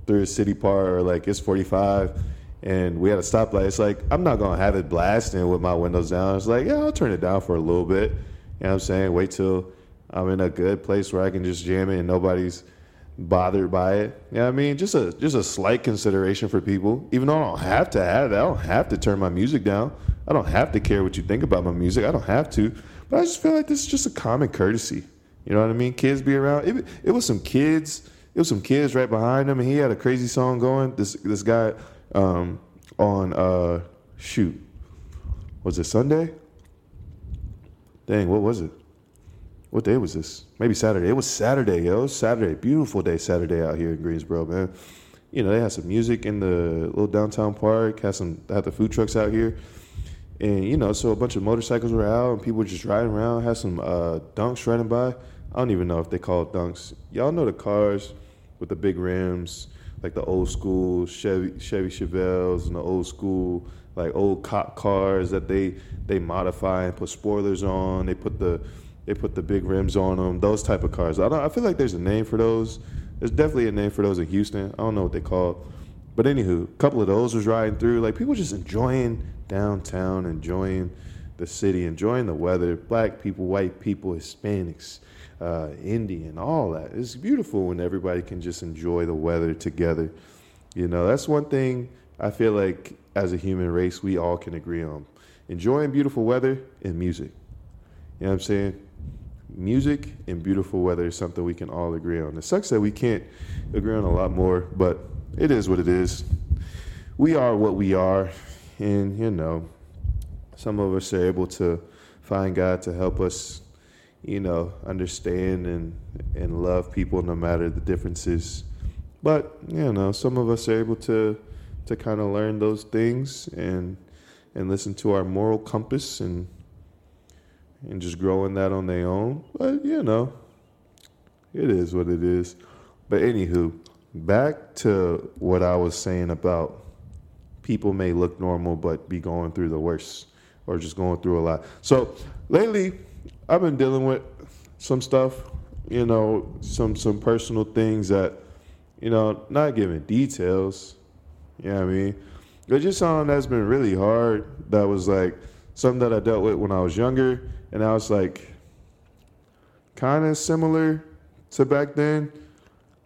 through 0.06 0.22
a 0.22 0.26
city 0.26 0.54
park, 0.54 0.88
or 0.88 1.02
like 1.02 1.28
it's 1.28 1.38
45 1.38 2.18
and 2.62 2.98
we 2.98 3.10
had 3.10 3.18
a 3.18 3.22
stoplight. 3.22 3.66
It's 3.66 3.78
like 3.78 4.02
I'm 4.10 4.22
not 4.22 4.36
gonna 4.36 4.56
have 4.56 4.74
it 4.74 4.88
blasting 4.88 5.46
with 5.50 5.60
my 5.60 5.74
windows 5.74 6.08
down. 6.08 6.36
It's 6.36 6.46
like 6.46 6.66
yeah, 6.66 6.76
I'll 6.76 6.92
turn 6.92 7.12
it 7.12 7.20
down 7.20 7.42
for 7.42 7.56
a 7.56 7.60
little 7.60 7.84
bit. 7.84 8.12
You 8.12 8.16
know 8.16 8.68
what 8.68 8.72
I'm 8.72 8.80
saying? 8.80 9.12
Wait 9.12 9.32
till 9.32 9.70
I'm 10.10 10.28
in 10.30 10.40
a 10.40 10.48
good 10.48 10.82
place 10.82 11.12
where 11.12 11.22
I 11.22 11.30
can 11.30 11.44
just 11.44 11.64
jam 11.64 11.90
it 11.90 11.98
and 11.98 12.06
nobody's 12.06 12.64
bothered 13.18 13.70
by 13.70 13.96
it. 13.96 14.22
Yeah, 14.30 14.32
you 14.32 14.38
know 14.38 14.44
what 14.44 14.48
I 14.48 14.52
mean, 14.52 14.76
just 14.76 14.94
a 14.94 15.12
just 15.12 15.34
a 15.36 15.42
slight 15.42 15.82
consideration 15.82 16.48
for 16.48 16.60
people. 16.60 17.08
Even 17.12 17.28
though 17.28 17.38
I 17.38 17.44
don't 17.44 17.60
have 17.60 17.90
to 17.90 18.04
have 18.04 18.32
it, 18.32 18.34
I 18.34 18.40
don't 18.40 18.58
have 18.58 18.88
to 18.90 18.98
turn 18.98 19.18
my 19.18 19.28
music 19.28 19.64
down. 19.64 19.92
I 20.28 20.32
don't 20.32 20.46
have 20.48 20.72
to 20.72 20.80
care 20.80 21.02
what 21.02 21.16
you 21.16 21.22
think 21.22 21.42
about 21.42 21.64
my 21.64 21.70
music. 21.70 22.04
I 22.04 22.12
don't 22.12 22.24
have 22.24 22.50
to. 22.50 22.74
But 23.08 23.20
I 23.20 23.22
just 23.22 23.40
feel 23.40 23.54
like 23.54 23.68
this 23.68 23.80
is 23.80 23.86
just 23.86 24.06
a 24.06 24.10
common 24.10 24.48
courtesy. 24.48 25.04
You 25.44 25.54
know 25.54 25.60
what 25.60 25.70
I 25.70 25.74
mean? 25.74 25.94
Kids 25.94 26.20
be 26.22 26.34
around. 26.34 26.66
It, 26.66 26.86
it 27.04 27.10
was 27.12 27.24
some 27.24 27.38
kids. 27.40 28.10
It 28.34 28.40
was 28.40 28.48
some 28.48 28.60
kids 28.60 28.94
right 28.94 29.08
behind 29.08 29.48
him, 29.48 29.60
and 29.60 29.68
he 29.68 29.76
had 29.76 29.90
a 29.90 29.96
crazy 29.96 30.26
song 30.26 30.58
going. 30.58 30.94
This 30.96 31.14
this 31.14 31.42
guy 31.42 31.72
um, 32.14 32.60
on 32.98 33.32
uh, 33.32 33.80
shoot, 34.16 34.60
was 35.62 35.78
it 35.78 35.84
Sunday? 35.84 36.34
Dang, 38.06 38.28
what 38.28 38.42
was 38.42 38.60
it? 38.60 38.70
What 39.76 39.84
day 39.84 39.98
was 39.98 40.14
this? 40.14 40.46
Maybe 40.58 40.72
Saturday. 40.72 41.10
It 41.10 41.12
was 41.12 41.26
Saturday, 41.26 41.82
yo. 41.82 41.98
It 41.98 42.02
was 42.04 42.16
Saturday. 42.16 42.54
Beautiful 42.54 43.02
day 43.02 43.18
Saturday 43.18 43.60
out 43.60 43.76
here 43.76 43.90
in 43.90 44.00
Greensboro, 44.00 44.46
man. 44.46 44.72
You 45.32 45.42
know, 45.42 45.50
they 45.50 45.60
had 45.60 45.70
some 45.70 45.86
music 45.86 46.24
in 46.24 46.40
the 46.40 46.86
little 46.86 47.06
downtown 47.06 47.52
park, 47.52 48.00
had 48.00 48.14
some 48.14 48.40
had 48.48 48.64
the 48.64 48.72
food 48.72 48.90
trucks 48.90 49.16
out 49.16 49.34
here. 49.34 49.58
And, 50.40 50.64
you 50.64 50.78
know, 50.78 50.94
so 50.94 51.10
a 51.10 51.14
bunch 51.14 51.36
of 51.36 51.42
motorcycles 51.42 51.92
were 51.92 52.06
out 52.06 52.32
and 52.32 52.42
people 52.42 52.56
were 52.56 52.64
just 52.64 52.86
riding 52.86 53.10
around, 53.10 53.42
had 53.42 53.58
some 53.58 53.78
uh, 53.80 54.20
donks 54.34 54.66
riding 54.66 54.88
by. 54.88 55.08
I 55.08 55.58
don't 55.58 55.70
even 55.70 55.88
know 55.88 55.98
if 55.98 56.08
they 56.08 56.18
call 56.18 56.44
it 56.44 56.54
donks. 56.54 56.94
Y'all 57.12 57.30
know 57.30 57.44
the 57.44 57.52
cars 57.52 58.14
with 58.60 58.70
the 58.70 58.76
big 58.76 58.96
rims, 58.96 59.66
like 60.02 60.14
the 60.14 60.24
old 60.24 60.48
school 60.48 61.04
Chevy 61.04 61.58
Chevy 61.58 61.90
Chevelles 61.90 62.66
and 62.66 62.76
the 62.76 62.82
old 62.82 63.06
school 63.06 63.66
like 63.94 64.14
old 64.14 64.42
cop 64.42 64.74
cars 64.74 65.30
that 65.30 65.48
they 65.48 65.74
they 66.06 66.18
modify 66.18 66.84
and 66.84 66.96
put 66.96 67.10
spoilers 67.10 67.62
on. 67.62 68.06
They 68.06 68.14
put 68.14 68.38
the 68.38 68.58
they 69.06 69.14
put 69.14 69.34
the 69.34 69.42
big 69.42 69.64
rims 69.64 69.96
on 69.96 70.18
them. 70.18 70.40
Those 70.40 70.62
type 70.62 70.82
of 70.82 70.92
cars. 70.92 71.18
I 71.18 71.28
don't. 71.28 71.40
I 71.40 71.48
feel 71.48 71.64
like 71.64 71.78
there's 71.78 71.94
a 71.94 71.98
name 71.98 72.24
for 72.24 72.36
those. 72.36 72.80
There's 73.18 73.30
definitely 73.30 73.68
a 73.68 73.72
name 73.72 73.90
for 73.90 74.02
those 74.02 74.18
in 74.18 74.26
Houston. 74.26 74.72
I 74.72 74.76
don't 74.76 74.94
know 74.94 75.04
what 75.04 75.12
they 75.12 75.20
call. 75.20 75.64
But 76.16 76.26
anywho, 76.26 76.64
a 76.64 76.76
couple 76.78 77.00
of 77.00 77.06
those 77.06 77.34
was 77.34 77.46
riding 77.46 77.78
through. 77.78 78.00
Like 78.00 78.16
people 78.16 78.34
just 78.34 78.52
enjoying 78.52 79.22
downtown, 79.48 80.26
enjoying 80.26 80.90
the 81.36 81.46
city, 81.46 81.86
enjoying 81.86 82.26
the 82.26 82.34
weather. 82.34 82.76
Black 82.76 83.22
people, 83.22 83.46
white 83.46 83.80
people, 83.80 84.12
Hispanics, 84.12 84.98
uh, 85.40 85.68
Indian, 85.82 86.36
all 86.36 86.72
that. 86.72 86.92
It's 86.92 87.14
beautiful 87.14 87.68
when 87.68 87.80
everybody 87.80 88.22
can 88.22 88.40
just 88.40 88.62
enjoy 88.62 89.06
the 89.06 89.14
weather 89.14 89.54
together. 89.54 90.10
You 90.74 90.88
know, 90.88 91.06
that's 91.06 91.28
one 91.28 91.44
thing 91.44 91.90
I 92.18 92.30
feel 92.30 92.52
like 92.52 92.98
as 93.14 93.32
a 93.32 93.36
human 93.36 93.70
race 93.70 94.02
we 94.02 94.18
all 94.18 94.36
can 94.36 94.54
agree 94.54 94.82
on: 94.82 95.06
enjoying 95.48 95.92
beautiful 95.92 96.24
weather 96.24 96.60
and 96.82 96.98
music. 96.98 97.30
You 98.18 98.26
know 98.26 98.32
what 98.32 98.34
I'm 98.34 98.40
saying? 98.40 98.85
Music 99.54 100.12
and 100.26 100.42
beautiful 100.42 100.82
weather 100.82 101.06
is 101.06 101.16
something 101.16 101.44
we 101.44 101.54
can 101.54 101.70
all 101.70 101.94
agree 101.94 102.20
on. 102.20 102.36
It 102.36 102.44
sucks 102.44 102.68
that 102.70 102.80
we 102.80 102.90
can't 102.90 103.24
agree 103.74 103.94
on 103.94 104.04
a 104.04 104.12
lot 104.12 104.30
more, 104.30 104.60
but 104.60 104.98
it 105.38 105.50
is 105.50 105.68
what 105.68 105.78
it 105.78 105.88
is. 105.88 106.24
We 107.18 107.34
are 107.34 107.56
what 107.56 107.74
we 107.76 107.94
are, 107.94 108.30
and 108.78 109.18
you 109.18 109.30
know, 109.30 109.68
some 110.56 110.78
of 110.78 110.94
us 110.94 111.12
are 111.12 111.24
able 111.26 111.46
to 111.48 111.82
find 112.22 112.54
God 112.54 112.82
to 112.82 112.92
help 112.92 113.20
us, 113.20 113.62
you 114.22 114.40
know, 114.40 114.72
understand 114.84 115.66
and 115.66 115.98
and 116.34 116.62
love 116.62 116.92
people 116.92 117.22
no 117.22 117.34
matter 117.34 117.70
the 117.70 117.80
differences. 117.80 118.64
But 119.22 119.58
you 119.68 119.92
know, 119.92 120.12
some 120.12 120.36
of 120.36 120.50
us 120.50 120.68
are 120.68 120.78
able 120.78 120.96
to 120.96 121.38
to 121.86 121.96
kind 121.96 122.20
of 122.20 122.26
learn 122.26 122.58
those 122.58 122.82
things 122.82 123.48
and 123.48 123.96
and 124.54 124.68
listen 124.68 124.94
to 124.94 125.12
our 125.12 125.24
moral 125.24 125.58
compass 125.58 126.20
and 126.20 126.48
and 127.88 128.00
just 128.02 128.18
growing 128.18 128.54
that 128.54 128.72
on 128.72 128.86
their 128.86 129.06
own. 129.06 129.44
But 129.58 129.84
you 129.84 130.02
know, 130.02 130.32
it 131.54 131.70
is 131.70 131.94
what 131.94 132.08
it 132.08 132.22
is. 132.22 132.56
But 133.08 133.22
anywho, 133.22 133.72
back 134.14 134.74
to 134.76 135.30
what 135.38 135.62
I 135.62 135.76
was 135.76 135.96
saying 135.96 136.30
about 136.30 136.84
people 137.62 137.92
may 137.92 138.12
look 138.12 138.38
normal 138.40 138.76
but 138.76 139.08
be 139.08 139.18
going 139.18 139.52
through 139.52 139.68
the 139.68 139.78
worst 139.78 140.28
or 140.66 140.78
just 140.78 140.96
going 140.96 141.20
through 141.20 141.38
a 141.38 141.42
lot. 141.42 141.64
So 141.82 142.14
lately, 142.48 142.92
I've 143.48 143.60
been 143.60 143.76
dealing 143.76 144.06
with 144.06 144.22
some 144.78 145.00
stuff, 145.00 145.34
you 145.88 146.06
know, 146.06 146.52
some 146.60 146.96
some 146.96 147.20
personal 147.20 147.64
things 147.64 148.08
that, 148.08 148.34
you 149.00 149.10
know, 149.10 149.44
not 149.48 149.74
giving 149.74 150.00
details. 150.00 150.96
You 151.62 151.70
know 151.70 151.76
what 151.76 151.82
I 151.82 151.86
mean? 151.86 152.14
But 152.68 152.82
just 152.82 152.98
something 152.98 153.28
that's 153.28 153.46
been 153.46 153.66
really 153.66 153.94
hard. 153.94 154.50
That 154.70 154.86
was 154.88 155.06
like 155.06 155.38
something 155.74 156.00
that 156.00 156.12
I 156.12 156.20
dealt 156.20 156.42
with 156.42 156.54
when 156.56 156.72
I 156.72 156.80
was 156.80 156.96
younger 156.96 157.48
and 157.72 157.82
I 157.82 157.92
was 157.92 158.10
like, 158.10 158.52
kind 159.96 160.24
of 160.24 160.36
similar 160.36 161.04
to 161.52 161.64
back 161.64 161.94
then, 161.94 162.30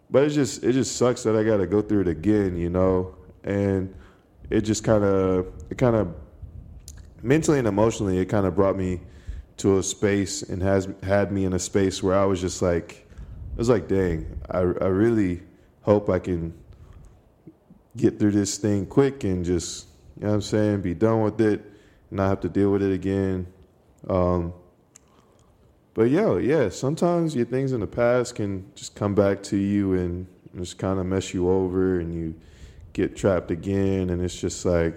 but 0.09 0.23
it 0.23 0.29
just 0.29 0.63
it 0.63 0.73
just 0.73 0.97
sucks 0.97 1.23
that 1.23 1.35
I 1.35 1.43
got 1.43 1.57
to 1.57 1.67
go 1.67 1.81
through 1.81 2.01
it 2.01 2.07
again, 2.07 2.57
you 2.57 2.69
know, 2.69 3.15
and 3.43 3.93
it 4.49 4.61
just 4.61 4.83
kind 4.83 5.03
of 5.03 5.47
it 5.69 5.77
kind 5.77 5.95
of 5.95 6.13
mentally 7.23 7.59
and 7.59 7.67
emotionally 7.67 8.17
it 8.17 8.25
kind 8.25 8.45
of 8.45 8.55
brought 8.55 8.75
me 8.75 8.99
to 9.57 9.77
a 9.77 9.83
space 9.83 10.43
and 10.43 10.61
has 10.61 10.87
had 11.03 11.31
me 11.31 11.45
in 11.45 11.53
a 11.53 11.59
space 11.59 12.01
where 12.03 12.17
I 12.17 12.25
was 12.25 12.41
just 12.41 12.61
like, 12.61 13.07
it 13.53 13.57
was 13.57 13.69
like, 13.69 13.87
dang, 13.87 14.39
I 14.49 14.59
I 14.59 14.87
really 14.87 15.41
hope 15.81 16.09
I 16.09 16.19
can 16.19 16.53
get 17.97 18.19
through 18.19 18.31
this 18.31 18.57
thing 18.57 18.85
quick 18.85 19.23
and 19.23 19.43
just 19.43 19.87
you 20.17 20.23
know 20.23 20.29
what 20.29 20.35
I'm 20.35 20.41
saying, 20.41 20.81
be 20.81 20.93
done 20.93 21.21
with 21.21 21.39
it, 21.41 21.61
and 22.09 22.17
not 22.17 22.27
have 22.29 22.41
to 22.41 22.49
deal 22.49 22.71
with 22.71 22.83
it 22.83 22.93
again 22.93 23.47
um, 24.09 24.53
but 25.93 26.09
yo, 26.09 26.37
yeah, 26.37 26.69
sometimes 26.69 27.35
your 27.35 27.45
things 27.45 27.73
in 27.73 27.81
the 27.81 27.87
past 27.87 28.35
can 28.35 28.71
just 28.75 28.95
come 28.95 29.13
back 29.13 29.43
to 29.43 29.57
you 29.57 29.93
and 29.93 30.25
just 30.55 30.77
kind 30.77 30.99
of 30.99 31.05
mess 31.05 31.33
you 31.33 31.49
over, 31.49 31.99
and 31.99 32.13
you 32.13 32.35
get 32.93 33.15
trapped 33.15 33.51
again, 33.51 34.09
and 34.09 34.21
it's 34.21 34.39
just 34.39 34.65
like, 34.65 34.95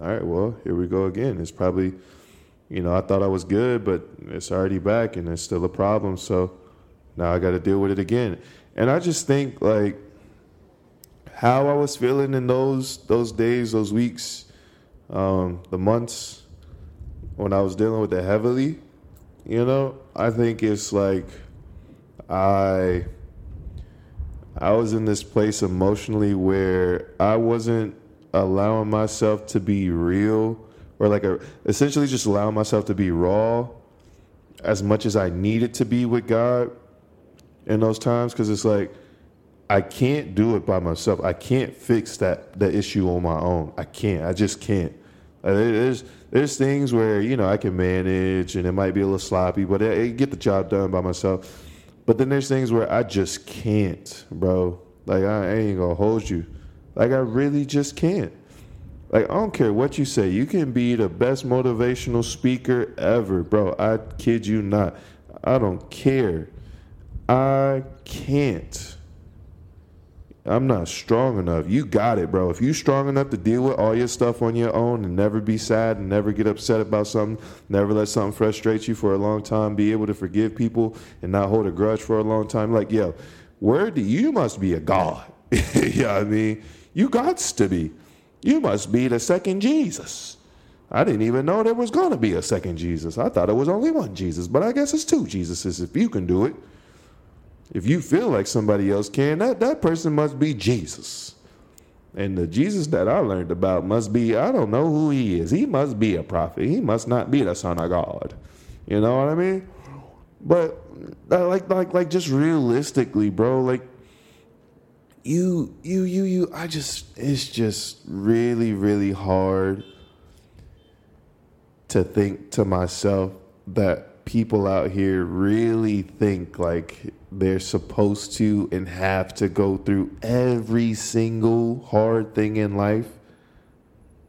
all 0.00 0.08
right, 0.08 0.24
well, 0.24 0.56
here 0.64 0.74
we 0.74 0.86
go 0.86 1.06
again. 1.06 1.40
It's 1.40 1.50
probably, 1.50 1.94
you 2.68 2.82
know, 2.82 2.94
I 2.94 3.00
thought 3.00 3.22
I 3.22 3.26
was 3.26 3.44
good, 3.44 3.84
but 3.84 4.06
it's 4.28 4.50
already 4.50 4.78
back, 4.78 5.16
and 5.16 5.28
it's 5.28 5.42
still 5.42 5.64
a 5.64 5.68
problem. 5.68 6.16
So 6.16 6.52
now 7.16 7.32
I 7.32 7.38
got 7.38 7.50
to 7.50 7.60
deal 7.60 7.80
with 7.80 7.90
it 7.90 7.98
again. 7.98 8.38
And 8.76 8.90
I 8.90 8.98
just 8.98 9.26
think 9.26 9.60
like 9.60 9.96
how 11.34 11.68
I 11.68 11.74
was 11.74 11.96
feeling 11.96 12.34
in 12.34 12.46
those 12.46 12.98
those 13.06 13.30
days, 13.30 13.72
those 13.72 13.92
weeks, 13.92 14.46
um, 15.10 15.62
the 15.70 15.78
months 15.78 16.43
when 17.36 17.52
I 17.52 17.60
was 17.60 17.74
dealing 17.74 18.00
with 18.00 18.12
it 18.12 18.24
heavily, 18.24 18.78
you 19.46 19.64
know, 19.64 19.98
I 20.14 20.30
think 20.30 20.62
it's 20.62 20.92
like 20.92 21.26
I 22.28 23.04
I 24.58 24.70
was 24.72 24.92
in 24.92 25.04
this 25.04 25.22
place 25.22 25.62
emotionally 25.62 26.34
where 26.34 27.10
I 27.18 27.36
wasn't 27.36 27.96
allowing 28.32 28.88
myself 28.88 29.46
to 29.46 29.60
be 29.60 29.90
real 29.90 30.58
or 30.98 31.08
like 31.08 31.24
a, 31.24 31.40
essentially 31.66 32.06
just 32.06 32.26
allowing 32.26 32.54
myself 32.54 32.84
to 32.86 32.94
be 32.94 33.10
raw 33.10 33.68
as 34.62 34.82
much 34.82 35.06
as 35.06 35.16
I 35.16 35.28
needed 35.28 35.74
to 35.74 35.84
be 35.84 36.06
with 36.06 36.26
God 36.26 36.70
in 37.66 37.80
those 37.80 37.98
times 37.98 38.32
because 38.32 38.48
it's 38.48 38.64
like 38.64 38.94
I 39.68 39.80
can't 39.80 40.34
do 40.34 40.56
it 40.56 40.66
by 40.66 40.78
myself. 40.78 41.20
I 41.22 41.32
can't 41.32 41.74
fix 41.74 42.16
that 42.18 42.58
that 42.58 42.74
issue 42.74 43.08
on 43.10 43.22
my 43.22 43.38
own. 43.38 43.72
I 43.76 43.84
can't. 43.84 44.24
I 44.24 44.32
just 44.32 44.60
can't. 44.60 44.92
Uh, 45.44 45.52
like, 45.52 45.72
there's 45.72 46.04
there's 46.30 46.56
things 46.56 46.92
where 46.92 47.20
you 47.20 47.36
know 47.36 47.46
I 47.46 47.56
can 47.56 47.76
manage 47.76 48.56
and 48.56 48.66
it 48.66 48.72
might 48.72 48.94
be 48.94 49.00
a 49.00 49.04
little 49.04 49.18
sloppy, 49.18 49.64
but 49.64 49.82
I, 49.82 50.02
I 50.02 50.08
get 50.08 50.30
the 50.30 50.36
job 50.36 50.70
done 50.70 50.90
by 50.90 51.00
myself. 51.00 51.64
But 52.06 52.18
then 52.18 52.28
there's 52.28 52.48
things 52.48 52.72
where 52.72 52.90
I 52.90 53.02
just 53.02 53.46
can't, 53.46 54.24
bro. 54.30 54.80
Like 55.06 55.24
I 55.24 55.54
ain't 55.54 55.78
gonna 55.78 55.94
hold 55.94 56.28
you. 56.28 56.46
Like 56.94 57.10
I 57.10 57.18
really 57.18 57.64
just 57.64 57.96
can't. 57.96 58.32
Like 59.10 59.24
I 59.30 59.34
don't 59.34 59.52
care 59.52 59.72
what 59.72 59.98
you 59.98 60.04
say. 60.04 60.28
You 60.28 60.46
can 60.46 60.72
be 60.72 60.94
the 60.94 61.08
best 61.08 61.46
motivational 61.46 62.24
speaker 62.24 62.94
ever, 62.98 63.42
bro. 63.42 63.74
I 63.78 63.98
kid 64.18 64.46
you 64.46 64.62
not. 64.62 64.96
I 65.42 65.58
don't 65.58 65.90
care. 65.90 66.48
I 67.28 67.84
can't. 68.04 68.96
I'm 70.46 70.66
not 70.66 70.88
strong 70.88 71.38
enough. 71.38 71.68
You 71.68 71.86
got 71.86 72.18
it, 72.18 72.30
bro. 72.30 72.50
If 72.50 72.60
you're 72.60 72.74
strong 72.74 73.08
enough 73.08 73.30
to 73.30 73.38
deal 73.38 73.62
with 73.62 73.78
all 73.78 73.94
your 73.94 74.08
stuff 74.08 74.42
on 74.42 74.54
your 74.54 74.74
own 74.74 75.04
and 75.04 75.16
never 75.16 75.40
be 75.40 75.56
sad 75.56 75.96
and 75.96 76.08
never 76.08 76.32
get 76.32 76.46
upset 76.46 76.82
about 76.82 77.06
something, 77.06 77.42
never 77.70 77.94
let 77.94 78.08
something 78.08 78.32
frustrate 78.32 78.86
you 78.86 78.94
for 78.94 79.14
a 79.14 79.18
long 79.18 79.42
time, 79.42 79.74
be 79.74 79.90
able 79.90 80.06
to 80.06 80.12
forgive 80.12 80.54
people 80.54 80.96
and 81.22 81.32
not 81.32 81.48
hold 81.48 81.66
a 81.66 81.70
grudge 81.70 82.02
for 82.02 82.18
a 82.18 82.22
long 82.22 82.46
time, 82.46 82.74
like, 82.74 82.92
yo, 82.92 83.14
where 83.60 83.90
do 83.90 84.02
you 84.02 84.32
must 84.32 84.60
be 84.60 84.74
a 84.74 84.80
god? 84.80 85.24
yeah, 85.74 86.16
I 86.16 86.24
mean, 86.24 86.62
you 86.92 87.08
got 87.08 87.38
to 87.38 87.68
be. 87.68 87.90
You 88.42 88.60
must 88.60 88.92
be 88.92 89.08
the 89.08 89.20
second 89.20 89.60
Jesus. 89.60 90.36
I 90.90 91.04
didn't 91.04 91.22
even 91.22 91.46
know 91.46 91.62
there 91.62 91.72
was 91.72 91.90
gonna 91.90 92.18
be 92.18 92.34
a 92.34 92.42
second 92.42 92.76
Jesus. 92.76 93.16
I 93.16 93.30
thought 93.30 93.48
it 93.48 93.54
was 93.54 93.68
only 93.70 93.90
one 93.90 94.14
Jesus, 94.14 94.46
but 94.46 94.62
I 94.62 94.72
guess 94.72 94.92
it's 94.92 95.04
two 95.04 95.24
Jesuses 95.24 95.82
if 95.82 95.96
you 95.96 96.10
can 96.10 96.26
do 96.26 96.44
it. 96.44 96.54
If 97.72 97.86
you 97.86 98.00
feel 98.00 98.28
like 98.28 98.46
somebody 98.46 98.90
else 98.90 99.08
can, 99.08 99.38
that, 99.38 99.60
that 99.60 99.80
person 99.80 100.12
must 100.12 100.38
be 100.38 100.54
Jesus. 100.54 101.34
And 102.16 102.38
the 102.38 102.46
Jesus 102.46 102.86
that 102.88 103.08
I 103.08 103.18
learned 103.18 103.50
about 103.50 103.84
must 103.84 104.12
be, 104.12 104.36
I 104.36 104.52
don't 104.52 104.70
know 104.70 104.86
who 104.86 105.10
he 105.10 105.40
is. 105.40 105.50
He 105.50 105.66
must 105.66 105.98
be 105.98 106.16
a 106.16 106.22
prophet. 106.22 106.66
He 106.66 106.80
must 106.80 107.08
not 107.08 107.30
be 107.30 107.42
the 107.42 107.54
son 107.54 107.80
of 107.80 107.90
God. 107.90 108.34
You 108.86 109.00
know 109.00 109.16
what 109.16 109.28
I 109.30 109.34
mean? 109.34 109.68
But 110.40 110.78
uh, 111.30 111.48
like 111.48 111.68
like 111.70 111.94
like 111.94 112.10
just 112.10 112.28
realistically, 112.28 113.30
bro, 113.30 113.62
like 113.62 113.82
you, 115.24 115.74
you, 115.82 116.02
you, 116.02 116.24
you. 116.24 116.50
I 116.54 116.66
just, 116.66 117.18
it's 117.18 117.48
just 117.48 118.02
really, 118.06 118.74
really 118.74 119.10
hard 119.10 119.82
to 121.88 122.04
think 122.04 122.50
to 122.52 122.64
myself 122.64 123.32
that 123.68 124.13
people 124.24 124.66
out 124.66 124.90
here 124.90 125.24
really 125.24 126.02
think 126.02 126.58
like 126.58 127.12
they're 127.30 127.60
supposed 127.60 128.32
to 128.34 128.68
and 128.72 128.88
have 128.88 129.34
to 129.34 129.48
go 129.48 129.76
through 129.76 130.16
every 130.22 130.94
single 130.94 131.84
hard 131.84 132.34
thing 132.34 132.56
in 132.56 132.76
life 132.76 133.08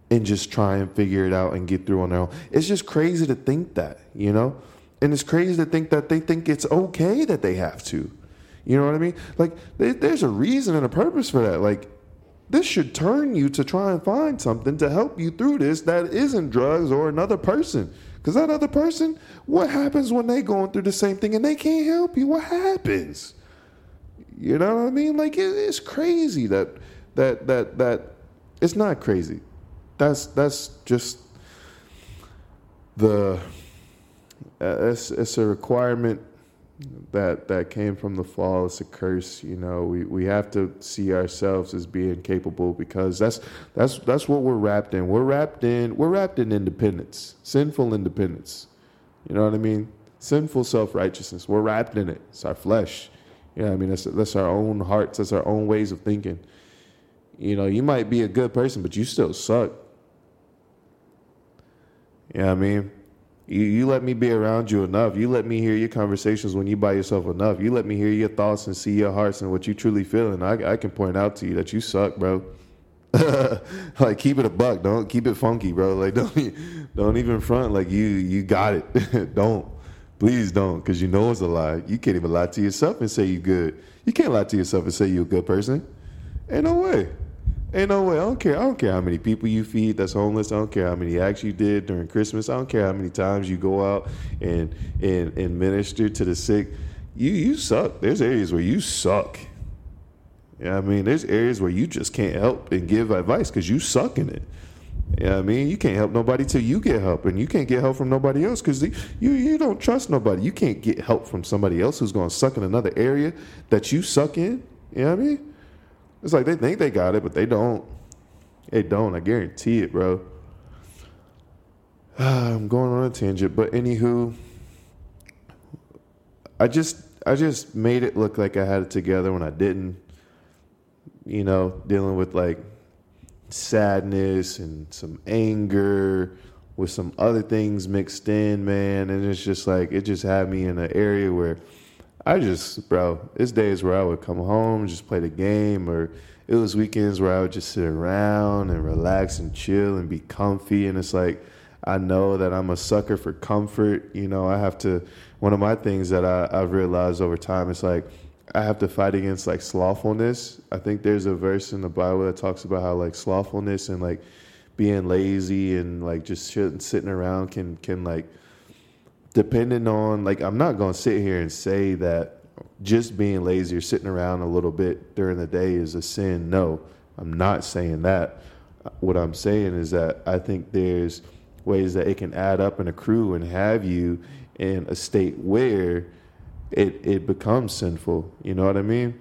and 0.10 0.26
just 0.26 0.52
try 0.52 0.78
and 0.78 0.92
figure 0.92 1.26
it 1.26 1.34
out 1.34 1.54
and 1.54 1.68
get 1.68 1.86
through 1.86 2.02
on 2.02 2.10
their 2.10 2.20
own. 2.20 2.30
It's 2.52 2.68
just 2.68 2.86
crazy 2.86 3.26
to 3.28 3.36
think 3.36 3.76
that, 3.76 4.00
you 4.14 4.34
know? 4.34 4.62
And 5.02 5.14
it's 5.14 5.24
crazy 5.24 5.56
to 5.58 5.66
think 5.66 5.90
that 5.90 6.10
they 6.10 6.20
think 6.20 6.48
it's 6.48 6.66
okay 6.72 7.26
that 7.26 7.42
they 7.42 7.56
have 7.56 7.84
to. 7.86 8.12
You 8.66 8.78
know 8.78 8.86
what 8.86 8.96
I 8.96 8.98
mean? 8.98 9.16
Like, 9.38 9.54
there's 9.78 10.24
a 10.24 10.28
reason 10.28 10.76
and 10.76 10.86
a 10.86 10.90
purpose 10.90 11.30
for 11.30 11.42
that. 11.42 11.60
Like, 11.60 11.88
this 12.50 12.66
should 12.66 12.94
turn 12.96 13.36
you 13.36 13.50
to 13.50 13.64
try 13.64 13.92
and 13.92 14.04
find 14.04 14.42
something 14.42 14.78
to 14.78 14.90
help 14.90 15.20
you 15.20 15.32
through 15.32 15.60
this 15.60 15.82
that 15.82 16.14
isn't 16.14 16.50
drugs 16.50 16.92
or 16.92 17.10
another 17.10 17.38
person. 17.38 17.94
Because 18.26 18.34
that 18.34 18.50
other 18.50 18.68
person, 18.68 19.20
what 19.46 19.70
happens 19.70 20.12
when 20.12 20.26
they 20.26 20.42
going 20.42 20.72
through 20.72 20.82
the 20.82 20.92
same 20.92 21.16
thing 21.16 21.36
and 21.36 21.46
they 21.46 21.54
can't 21.54 21.86
help 21.86 22.18
you? 22.18 22.26
What 22.26 22.46
happens? 22.46 23.36
You 24.36 24.58
know 24.58 24.78
what 24.78 24.88
I 24.88 24.90
mean? 24.90 25.16
Like, 25.16 25.38
it, 25.38 25.42
it's 25.42 25.80
crazy 25.80 26.48
that 26.48 26.70
that 27.14 27.46
that 27.46 27.78
that 27.78 28.16
it's 28.62 28.76
not 28.76 29.00
crazy 29.00 29.42
that's 30.00 30.26
that's 30.26 30.70
just 30.86 31.20
the 32.98 33.40
uh, 34.60 34.88
it's, 34.88 35.12
it's 35.12 35.38
a 35.38 35.46
requirement 35.46 36.20
that 37.12 37.48
that 37.48 37.70
came 37.70 37.96
from 37.96 38.16
the 38.16 38.24
fall. 38.24 38.66
It's 38.66 38.82
a 38.82 38.86
curse, 38.86 39.44
you 39.44 39.56
know. 39.56 39.84
We 39.84 40.06
we 40.06 40.26
have 40.26 40.52
to 40.52 40.74
see 40.80 41.14
ourselves 41.14 41.74
as 41.74 41.86
being 41.86 42.22
capable 42.22 42.74
because 42.74 43.20
that's 43.20 43.40
that's 43.74 44.00
that's 44.00 44.28
what 44.28 44.42
we're 44.42 44.56
wrapped 44.56 44.94
in. 44.94 45.08
We're 45.08 45.24
wrapped 45.24 45.64
in 45.64 45.96
we're 45.96 46.10
wrapped 46.10 46.40
in 46.40 46.52
independence, 46.52 47.36
sinful 47.44 47.94
independence. 47.94 48.68
You 49.28 49.36
know 49.36 49.46
what 49.46 49.54
I 49.54 49.58
mean? 49.58 49.92
Sinful 50.20 50.64
self 50.64 50.96
righteousness. 50.96 51.48
We're 51.48 51.62
wrapped 51.62 51.98
in 51.98 52.10
it. 52.10 52.22
It's 52.30 52.46
our 52.46 52.56
flesh. 52.56 53.10
You 53.56 53.64
know 53.64 53.74
I 53.74 53.76
mean? 53.78 53.90
That's 53.90 54.04
that's 54.04 54.36
our 54.36 54.50
own 54.50 54.80
hearts. 54.82 55.18
That's 55.18 55.32
our 55.32 55.46
own 55.48 55.68
ways 55.68 55.92
of 55.92 56.02
thinking. 56.02 56.40
You 57.38 57.56
know, 57.56 57.66
you 57.66 57.84
might 57.84 58.10
be 58.10 58.22
a 58.24 58.28
good 58.28 58.54
person, 58.54 58.82
but 58.82 58.96
you 58.96 59.04
still 59.06 59.34
suck. 59.34 59.72
You 62.34 62.42
know 62.42 62.48
what 62.48 62.52
I 62.52 62.56
mean? 62.56 62.92
You, 63.48 63.62
you 63.62 63.86
let 63.86 64.04
me 64.04 64.14
be 64.14 64.32
around 64.32 64.72
you 64.72 64.84
enough. 64.84 65.16
You 65.16 65.30
let 65.30 65.46
me 65.46 65.60
hear 65.60 65.76
your 65.76 65.90
conversations 65.90 66.56
when 66.56 66.68
you 66.68 66.76
by 66.76 66.94
yourself 66.94 67.26
enough. 67.28 67.60
You 67.60 67.72
let 67.72 67.86
me 67.86 67.96
hear 67.96 68.10
your 68.10 68.30
thoughts 68.30 68.68
and 68.68 68.76
see 68.76 68.94
your 68.94 69.12
hearts 69.12 69.42
and 69.42 69.52
what 69.52 69.68
you 69.68 69.74
truly 69.74 70.04
feel. 70.04 70.34
And 70.34 70.44
I, 70.44 70.74
I 70.74 70.78
can 70.78 70.90
point 70.90 71.16
out 71.16 71.36
to 71.38 71.48
you 71.48 71.54
that 71.56 71.72
you 71.72 71.82
suck, 71.82 72.16
bro. 72.16 72.44
like 74.00 74.18
keep 74.18 74.40
it 74.40 74.46
a 74.46 74.50
buck. 74.50 74.82
Don't 74.82 75.08
keep 75.08 75.28
it 75.28 75.36
funky, 75.36 75.72
bro. 75.72 75.96
Like 75.96 76.14
don't 76.16 76.96
don't 76.96 77.18
even 77.18 77.40
front 77.40 77.72
like 77.72 77.90
you 77.90 78.06
you 78.06 78.44
got 78.44 78.74
it. 78.74 79.36
don't. 79.36 79.68
Please 80.18 80.52
don't, 80.52 80.80
because 80.80 81.02
you 81.02 81.10
know 81.10 81.30
it's 81.32 81.42
a 81.42 81.48
lie. 81.48 81.84
You 81.88 81.98
can't 81.98 82.16
even 82.16 82.32
lie 82.32 82.48
to 82.48 82.62
yourself 82.62 83.02
and 83.02 83.12
say 83.12 83.26
you 83.26 83.40
good. 83.40 83.84
You 84.06 84.14
can't 84.14 84.32
lie 84.32 84.46
to 84.46 84.58
yourself 84.58 84.86
and 84.86 84.94
say 84.94 85.08
you're 85.08 85.24
a 85.24 85.26
good 85.26 85.46
person. 85.46 85.86
Ain't 86.50 86.64
no 86.64 86.76
way. 86.76 87.10
Ain't 87.76 87.90
no 87.90 88.04
way. 88.04 88.16
I 88.16 88.22
don't 88.22 88.40
care. 88.40 88.58
I 88.58 88.62
don't 88.62 88.80
care 88.80 88.94
how 88.94 89.02
many 89.02 89.18
people 89.18 89.50
you 89.50 89.66
feed 89.66 89.98
that's 89.98 90.14
homeless. 90.14 90.54
I 90.54 90.56
don't 90.56 90.72
care 90.72 90.88
how 90.88 90.96
many 90.96 91.20
acts 91.20 91.44
you 91.44 91.52
did 91.52 91.88
during 91.88 92.08
Christmas. 92.08 92.48
I 92.48 92.56
don't 92.56 92.70
care 92.70 92.86
how 92.86 92.94
many 92.94 93.10
times 93.10 93.50
you 93.50 93.58
go 93.58 93.84
out 93.86 94.08
and 94.40 94.74
and, 95.02 95.38
and 95.38 95.60
minister 95.60 96.08
to 96.08 96.24
the 96.24 96.36
sick. 96.36 96.70
You 97.18 97.32
you 97.32 97.58
suck. 97.58 98.00
There's 98.00 98.22
areas 98.22 98.54
where 98.54 98.62
you 98.62 98.80
suck. 98.80 99.38
Yeah, 100.58 100.78
I 100.78 100.82
mean, 100.82 101.04
there's 101.04 101.26
areas 101.26 101.60
where 101.60 101.70
you 101.70 101.86
just 101.86 102.14
can't 102.14 102.36
help 102.36 102.72
and 102.72 102.88
give 102.88 103.12
advice 103.12 103.50
because 103.50 103.70
you 103.70 103.80
suck 103.80 104.18
in 104.18 104.30
it. 104.30 104.44
Yeah, 105.18 105.38
I 105.38 105.42
mean, 105.42 105.68
you 105.68 105.76
can't 105.76 105.98
help 105.98 106.12
nobody 106.12 106.46
till 106.46 106.62
you 106.62 106.80
get 106.80 107.02
help, 107.02 107.26
and 107.26 107.38
you 107.38 107.46
can't 107.46 107.68
get 107.68 107.82
help 107.82 107.98
from 107.98 108.08
nobody 108.08 108.46
else 108.46 108.62
because 108.62 108.84
you 108.84 108.94
you 109.20 109.58
don't 109.58 109.82
trust 109.82 110.10
nobody. 110.10 110.42
You 110.44 110.54
can't 110.54 110.82
get 110.82 111.02
help 111.02 111.28
from 111.28 111.44
somebody 111.44 111.82
else 111.82 112.00
who's 112.00 112.14
going 112.14 112.30
to 112.30 112.36
suck 112.36 112.56
in 112.56 112.64
another 112.64 112.94
area 112.96 113.34
that 113.70 113.92
you 113.92 114.02
suck 114.02 114.38
in. 114.38 114.64
You 114.96 115.04
know 115.04 115.10
what 115.10 115.20
I 115.20 115.24
mean? 115.24 115.55
It's 116.26 116.34
like 116.34 116.48
they 116.48 116.56
think 116.56 116.80
they 116.80 116.90
got 116.90 117.14
it, 117.14 117.22
but 117.22 117.36
they 117.36 117.46
don't. 117.46 117.86
They 118.72 118.82
don't. 118.82 119.16
I 119.16 119.20
guarantee 119.20 119.84
it, 119.84 119.92
bro. 119.92 120.26
I'm 122.20 122.68
going 122.68 122.92
on 122.92 123.04
a 123.04 123.12
tangent, 123.12 123.56
but 123.56 123.72
anywho, 123.74 124.34
I 126.60 126.68
just 126.68 126.98
I 127.28 127.36
just 127.36 127.76
made 127.76 128.02
it 128.02 128.18
look 128.18 128.40
like 128.40 128.58
I 128.58 128.66
had 128.66 128.82
it 128.82 128.90
together 128.90 129.32
when 129.32 129.44
I 129.44 129.52
didn't. 129.52 129.98
You 131.28 131.44
know, 131.44 131.84
dealing 131.86 132.16
with 132.16 132.34
like 132.34 132.58
sadness 133.50 134.58
and 134.58 134.92
some 134.92 135.22
anger 135.28 136.40
with 136.76 136.90
some 136.90 137.14
other 137.20 137.44
things 137.44 137.88
mixed 137.88 138.28
in, 138.30 138.66
man, 138.66 139.12
and 139.12 139.24
it's 139.24 139.44
just 139.44 139.68
like 139.68 139.92
it 139.92 140.02
just 140.02 140.24
had 140.24 140.50
me 140.50 140.66
in 140.66 140.80
an 140.80 140.92
area 140.96 141.32
where 141.32 141.60
I 142.28 142.40
just, 142.40 142.90
bro, 142.90 143.20
it's 143.36 143.52
days 143.52 143.84
where 143.84 143.96
I 143.96 144.04
would 144.04 144.22
come 144.22 144.38
home, 144.38 144.88
just 144.88 145.08
play 145.08 145.20
the 145.20 145.30
game, 145.30 145.88
or 145.88 146.10
it 146.48 146.56
was 146.56 146.76
weekends 146.76 147.22
where 147.22 147.32
I 147.32 147.42
would 147.42 147.52
just 147.52 147.70
sit 147.70 147.84
around 147.84 148.72
and 148.72 148.84
relax 148.84 149.38
and 149.38 149.54
chill 149.54 149.98
and 149.98 150.10
be 150.10 150.20
comfy. 150.22 150.88
And 150.88 150.98
it's 150.98 151.14
like, 151.14 151.44
I 151.84 152.00
know 152.00 152.36
that 152.38 152.52
I'm 152.52 152.72
a 152.72 152.78
sucker 152.78 153.16
for 153.16 153.34
comfort. 153.34 154.10
You 154.16 154.28
know, 154.28 154.48
I 154.48 154.58
have 154.58 154.76
to, 154.80 155.06
one 155.40 155.54
of 155.54 155.60
my 155.60 155.76
things 155.76 156.10
that 156.10 156.26
I, 156.26 156.50
I've 156.52 156.72
realized 156.72 157.22
over 157.22 157.38
time 157.38 157.70
is 157.70 157.84
like, 157.84 158.08
I 158.56 158.64
have 158.64 158.80
to 158.80 158.88
fight 158.88 159.14
against 159.14 159.46
like 159.46 159.62
slothfulness. 159.62 160.62
I 160.72 160.78
think 160.78 161.04
there's 161.04 161.28
a 161.28 161.36
verse 161.36 161.74
in 161.74 161.82
the 161.82 161.90
Bible 161.90 162.26
that 162.26 162.38
talks 162.38 162.64
about 162.64 162.82
how 162.82 162.94
like 162.96 163.14
slothfulness 163.14 163.90
and 163.90 164.02
like 164.02 164.24
being 164.78 165.08
lazy 165.08 165.78
and 165.78 166.04
like 166.04 166.26
just 166.26 166.48
sitting 166.48 167.10
around 167.10 167.52
can, 167.52 167.78
can 167.78 168.04
like, 168.04 168.28
depending 169.36 169.86
on 169.86 170.24
like 170.24 170.42
I'm 170.42 170.58
not 170.58 170.80
going 170.80 170.94
to 170.94 171.00
sit 171.00 171.22
here 171.22 171.42
and 171.42 171.52
say 171.52 171.94
that 171.96 172.42
just 172.82 173.18
being 173.18 173.44
lazy 173.44 173.76
or 173.76 173.82
sitting 173.82 174.08
around 174.08 174.42
a 174.42 174.48
little 174.48 174.72
bit 174.72 175.14
during 175.14 175.38
the 175.38 175.46
day 175.46 175.76
is 175.76 175.94
a 175.94 176.02
sin. 176.02 176.50
No, 176.50 176.82
I'm 177.18 177.34
not 177.34 177.64
saying 177.64 178.02
that. 178.04 178.42
What 179.02 179.18
I'm 179.18 179.34
saying 179.34 179.76
is 179.76 179.92
that 179.92 180.24
I 180.26 180.40
think 180.40 180.72
there's 180.72 181.22
ways 181.66 181.94
that 181.96 182.08
it 182.08 182.18
can 182.18 182.34
add 182.34 182.62
up 182.62 182.80
and 182.80 182.88
accrue 182.88 183.34
and 183.34 183.44
have 183.44 183.84
you 183.84 184.24
in 184.58 184.86
a 184.88 184.96
state 184.96 185.38
where 185.38 186.08
it 186.72 187.02
it 187.04 187.28
becomes 187.28 187.74
sinful. 187.74 188.32
You 188.42 188.54
know 188.54 188.66
what 188.66 188.78
I 188.78 188.84
mean? 188.84 189.20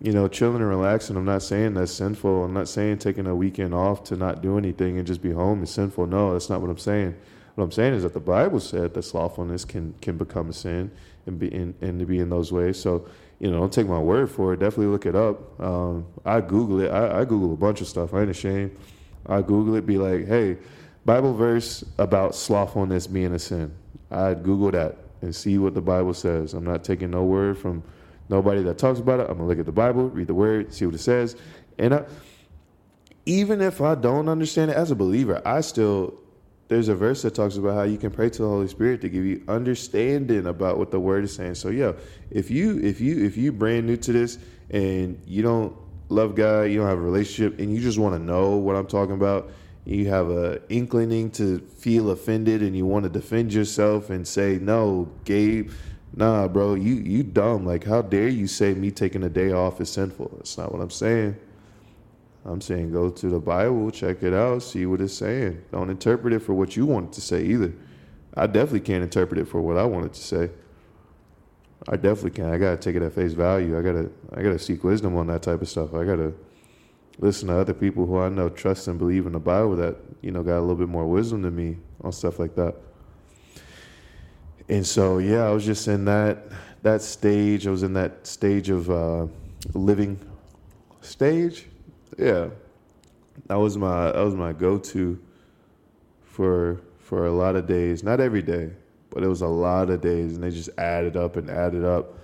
You 0.00 0.10
know, 0.10 0.26
chilling 0.26 0.56
and 0.56 0.68
relaxing. 0.68 1.16
I'm 1.16 1.24
not 1.24 1.44
saying 1.44 1.74
that's 1.74 1.92
sinful. 1.92 2.42
I'm 2.42 2.54
not 2.54 2.66
saying 2.66 2.98
taking 2.98 3.28
a 3.28 3.36
weekend 3.36 3.72
off 3.72 4.02
to 4.04 4.16
not 4.16 4.42
do 4.42 4.58
anything 4.58 4.98
and 4.98 5.06
just 5.06 5.22
be 5.22 5.30
home 5.30 5.62
is 5.62 5.70
sinful. 5.70 6.06
No, 6.06 6.32
that's 6.32 6.50
not 6.50 6.60
what 6.60 6.70
I'm 6.70 6.78
saying. 6.78 7.14
What 7.54 7.64
I'm 7.64 7.72
saying 7.72 7.94
is 7.94 8.02
that 8.02 8.14
the 8.14 8.20
Bible 8.20 8.60
said 8.60 8.94
that 8.94 9.02
slothfulness 9.02 9.64
can 9.64 9.94
can 10.00 10.16
become 10.16 10.50
a 10.50 10.52
sin 10.52 10.90
and 11.26 11.38
be 11.38 11.48
in, 11.48 11.74
and 11.80 11.98
to 12.00 12.06
be 12.06 12.18
in 12.18 12.28
those 12.28 12.52
ways. 12.52 12.80
So 12.80 13.06
you 13.38 13.50
know, 13.50 13.58
don't 13.58 13.72
take 13.72 13.88
my 13.88 13.98
word 13.98 14.30
for 14.30 14.54
it. 14.54 14.60
Definitely 14.60 14.86
look 14.86 15.06
it 15.06 15.14
up. 15.14 15.60
Um, 15.60 16.06
I 16.24 16.40
Google 16.40 16.80
it. 16.80 16.88
I, 16.88 17.20
I, 17.20 17.24
Google 17.24 17.52
a 17.52 17.56
bunch 17.56 17.80
of 17.80 17.88
stuff. 17.88 18.14
I 18.14 18.22
ain't 18.22 18.30
ashamed. 18.30 18.76
I 19.26 19.42
Google 19.42 19.74
it. 19.74 19.86
Be 19.86 19.98
like, 19.98 20.26
hey, 20.26 20.56
Bible 21.04 21.34
verse 21.34 21.84
about 21.98 22.34
slothfulness 22.34 23.06
being 23.06 23.34
a 23.34 23.38
sin. 23.38 23.74
I'd 24.10 24.42
Google 24.42 24.70
that 24.70 24.96
and 25.20 25.34
see 25.34 25.58
what 25.58 25.74
the 25.74 25.80
Bible 25.80 26.14
says. 26.14 26.54
I'm 26.54 26.64
not 26.64 26.84
taking 26.84 27.10
no 27.10 27.24
word 27.24 27.58
from 27.58 27.82
nobody 28.28 28.62
that 28.62 28.78
talks 28.78 29.00
about 29.00 29.20
it. 29.20 29.24
I'm 29.28 29.36
gonna 29.36 29.48
look 29.48 29.58
at 29.58 29.66
the 29.66 29.72
Bible, 29.72 30.08
read 30.10 30.28
the 30.28 30.34
word, 30.34 30.72
see 30.72 30.86
what 30.86 30.94
it 30.94 30.98
says, 30.98 31.36
and 31.78 31.94
I, 31.94 32.04
even 33.26 33.60
if 33.60 33.80
I 33.80 33.94
don't 33.94 34.28
understand 34.28 34.70
it 34.70 34.76
as 34.76 34.90
a 34.90 34.94
believer, 34.94 35.40
I 35.44 35.60
still 35.62 36.14
there's 36.68 36.88
a 36.88 36.94
verse 36.94 37.22
that 37.22 37.34
talks 37.34 37.56
about 37.56 37.74
how 37.74 37.82
you 37.82 37.98
can 37.98 38.10
pray 38.10 38.30
to 38.30 38.42
the 38.42 38.48
Holy 38.48 38.68
Spirit 38.68 39.00
to 39.02 39.08
give 39.08 39.24
you 39.24 39.42
understanding 39.48 40.46
about 40.46 40.78
what 40.78 40.90
the 40.90 40.98
word 40.98 41.24
is 41.24 41.34
saying. 41.34 41.56
So 41.56 41.68
yeah, 41.68 41.92
if 42.30 42.50
you 42.50 42.78
if 42.80 43.00
you 43.00 43.24
if 43.24 43.36
you 43.36 43.52
brand 43.52 43.86
new 43.86 43.96
to 43.98 44.12
this 44.12 44.38
and 44.70 45.20
you 45.26 45.42
don't 45.42 45.76
love 46.08 46.34
God, 46.34 46.62
you 46.62 46.78
don't 46.78 46.88
have 46.88 46.98
a 46.98 47.02
relationship, 47.02 47.58
and 47.58 47.74
you 47.74 47.80
just 47.80 47.98
want 47.98 48.14
to 48.14 48.18
know 48.18 48.56
what 48.56 48.76
I'm 48.76 48.86
talking 48.86 49.14
about, 49.14 49.50
you 49.84 50.08
have 50.08 50.30
a 50.30 50.60
inkling 50.70 51.30
to 51.32 51.58
feel 51.58 52.10
offended 52.10 52.62
and 52.62 52.74
you 52.74 52.86
want 52.86 53.04
to 53.04 53.10
defend 53.10 53.52
yourself 53.52 54.08
and 54.08 54.26
say, 54.26 54.58
No, 54.58 55.10
Gabe, 55.24 55.70
nah, 56.16 56.48
bro, 56.48 56.74
you 56.74 56.94
you 56.94 57.22
dumb. 57.22 57.66
Like 57.66 57.84
how 57.84 58.00
dare 58.00 58.28
you 58.28 58.46
say 58.46 58.72
me 58.72 58.90
taking 58.90 59.22
a 59.24 59.28
day 59.28 59.52
off 59.52 59.80
is 59.80 59.90
sinful? 59.90 60.32
That's 60.36 60.56
not 60.56 60.72
what 60.72 60.80
I'm 60.80 60.90
saying. 60.90 61.36
I'm 62.44 62.60
saying 62.60 62.92
go 62.92 63.10
to 63.10 63.28
the 63.28 63.38
Bible, 63.38 63.90
check 63.90 64.22
it 64.22 64.34
out, 64.34 64.62
see 64.62 64.84
what 64.86 65.00
it's 65.00 65.14
saying. 65.14 65.64
Don't 65.72 65.88
interpret 65.88 66.34
it 66.34 66.40
for 66.40 66.52
what 66.52 66.76
you 66.76 66.84
want 66.84 67.08
it 67.08 67.12
to 67.14 67.20
say 67.20 67.44
either. 67.44 67.72
I 68.36 68.46
definitely 68.46 68.80
can't 68.80 69.02
interpret 69.02 69.40
it 69.40 69.46
for 69.46 69.60
what 69.60 69.76
I 69.76 69.84
want 69.84 70.06
it 70.06 70.12
to 70.14 70.22
say. 70.22 70.50
I 71.88 71.96
definitely 71.96 72.32
can't. 72.32 72.52
I 72.52 72.58
gotta 72.58 72.76
take 72.76 72.96
it 72.96 73.02
at 73.02 73.12
face 73.12 73.32
value. 73.32 73.78
I 73.78 73.82
gotta 73.82 74.10
I 74.34 74.42
gotta 74.42 74.58
seek 74.58 74.84
wisdom 74.84 75.16
on 75.16 75.26
that 75.28 75.42
type 75.42 75.62
of 75.62 75.68
stuff. 75.68 75.94
I 75.94 76.04
gotta 76.04 76.32
listen 77.18 77.48
to 77.48 77.56
other 77.56 77.74
people 77.74 78.06
who 78.06 78.18
I 78.18 78.28
know 78.28 78.48
trust 78.48 78.88
and 78.88 78.98
believe 78.98 79.26
in 79.26 79.32
the 79.32 79.38
Bible 79.38 79.76
that, 79.76 79.96
you 80.20 80.30
know, 80.30 80.42
got 80.42 80.58
a 80.58 80.60
little 80.60 80.74
bit 80.74 80.88
more 80.88 81.06
wisdom 81.06 81.42
than 81.42 81.54
me 81.54 81.76
on 82.02 82.12
stuff 82.12 82.38
like 82.38 82.54
that. 82.56 82.74
And 84.68 84.86
so 84.86 85.18
yeah, 85.18 85.44
I 85.44 85.50
was 85.50 85.64
just 85.64 85.88
in 85.88 86.04
that 86.06 86.46
that 86.82 87.02
stage. 87.02 87.66
I 87.66 87.70
was 87.70 87.82
in 87.82 87.92
that 87.94 88.26
stage 88.26 88.70
of 88.70 88.90
uh, 88.90 89.26
living 89.74 90.18
stage, 91.00 91.66
yeah, 92.18 92.48
that 93.46 93.56
was 93.56 93.76
my 93.76 94.12
that 94.12 94.24
was 94.24 94.34
my 94.34 94.52
go 94.52 94.78
to 94.78 95.20
for 96.22 96.80
for 96.98 97.26
a 97.26 97.32
lot 97.32 97.56
of 97.56 97.66
days. 97.66 98.02
Not 98.02 98.20
every 98.20 98.42
day, 98.42 98.70
but 99.10 99.22
it 99.22 99.28
was 99.28 99.42
a 99.42 99.48
lot 99.48 99.90
of 99.90 100.00
days, 100.00 100.34
and 100.34 100.42
they 100.42 100.50
just 100.50 100.70
added 100.78 101.16
up 101.16 101.36
and 101.36 101.50
added 101.50 101.84
up. 101.84 102.18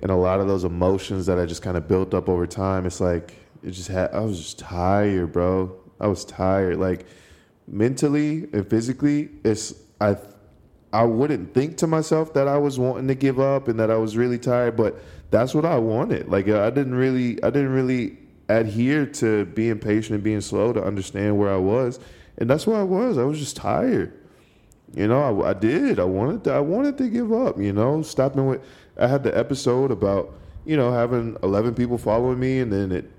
And 0.00 0.10
a 0.10 0.16
lot 0.16 0.40
of 0.40 0.48
those 0.48 0.64
emotions 0.64 1.26
that 1.26 1.38
I 1.38 1.46
just 1.46 1.62
kind 1.62 1.76
of 1.76 1.88
built 1.88 2.12
up 2.14 2.28
over 2.28 2.46
time, 2.46 2.86
it's 2.86 3.00
like 3.00 3.34
it 3.62 3.70
just 3.70 3.88
had. 3.88 4.12
I 4.12 4.20
was 4.20 4.38
just 4.38 4.58
tired, 4.58 5.32
bro. 5.32 5.74
I 6.00 6.06
was 6.06 6.24
tired, 6.24 6.78
like 6.78 7.06
mentally 7.66 8.48
and 8.52 8.68
physically. 8.68 9.30
It's 9.44 9.74
I. 10.00 10.16
I 10.92 11.02
wouldn't 11.02 11.52
think 11.54 11.76
to 11.78 11.88
myself 11.88 12.34
that 12.34 12.46
I 12.46 12.56
was 12.56 12.78
wanting 12.78 13.08
to 13.08 13.16
give 13.16 13.40
up 13.40 13.66
and 13.66 13.80
that 13.80 13.90
I 13.90 13.96
was 13.96 14.16
really 14.16 14.38
tired, 14.38 14.76
but 14.76 15.02
that's 15.32 15.52
what 15.52 15.64
I 15.64 15.76
wanted. 15.76 16.28
Like 16.28 16.48
I 16.48 16.70
didn't 16.70 16.94
really, 16.94 17.42
I 17.42 17.50
didn't 17.50 17.72
really 17.72 18.16
adhere 18.48 19.06
to 19.06 19.44
being 19.46 19.78
patient 19.78 20.14
and 20.14 20.22
being 20.22 20.40
slow 20.40 20.72
to 20.72 20.82
understand 20.82 21.38
where 21.38 21.52
I 21.52 21.56
was, 21.56 22.00
and 22.38 22.48
that's 22.48 22.66
where 22.66 22.78
I 22.78 22.82
was. 22.82 23.18
I 23.18 23.24
was 23.24 23.38
just 23.38 23.56
tired. 23.56 24.12
You 24.94 25.08
know, 25.08 25.42
I, 25.42 25.50
I 25.50 25.52
did. 25.54 25.98
I 25.98 26.04
wanted. 26.04 26.44
To, 26.44 26.52
I 26.52 26.60
wanted 26.60 26.98
to 26.98 27.08
give 27.08 27.32
up. 27.32 27.58
You 27.58 27.72
know, 27.72 28.02
stopping 28.02 28.46
with. 28.46 28.62
I 28.96 29.06
had 29.06 29.22
the 29.22 29.36
episode 29.36 29.90
about 29.90 30.32
you 30.64 30.76
know 30.76 30.92
having 30.92 31.36
eleven 31.42 31.74
people 31.74 31.98
following 31.98 32.38
me, 32.38 32.60
and 32.60 32.72
then 32.72 32.92
it, 32.92 33.10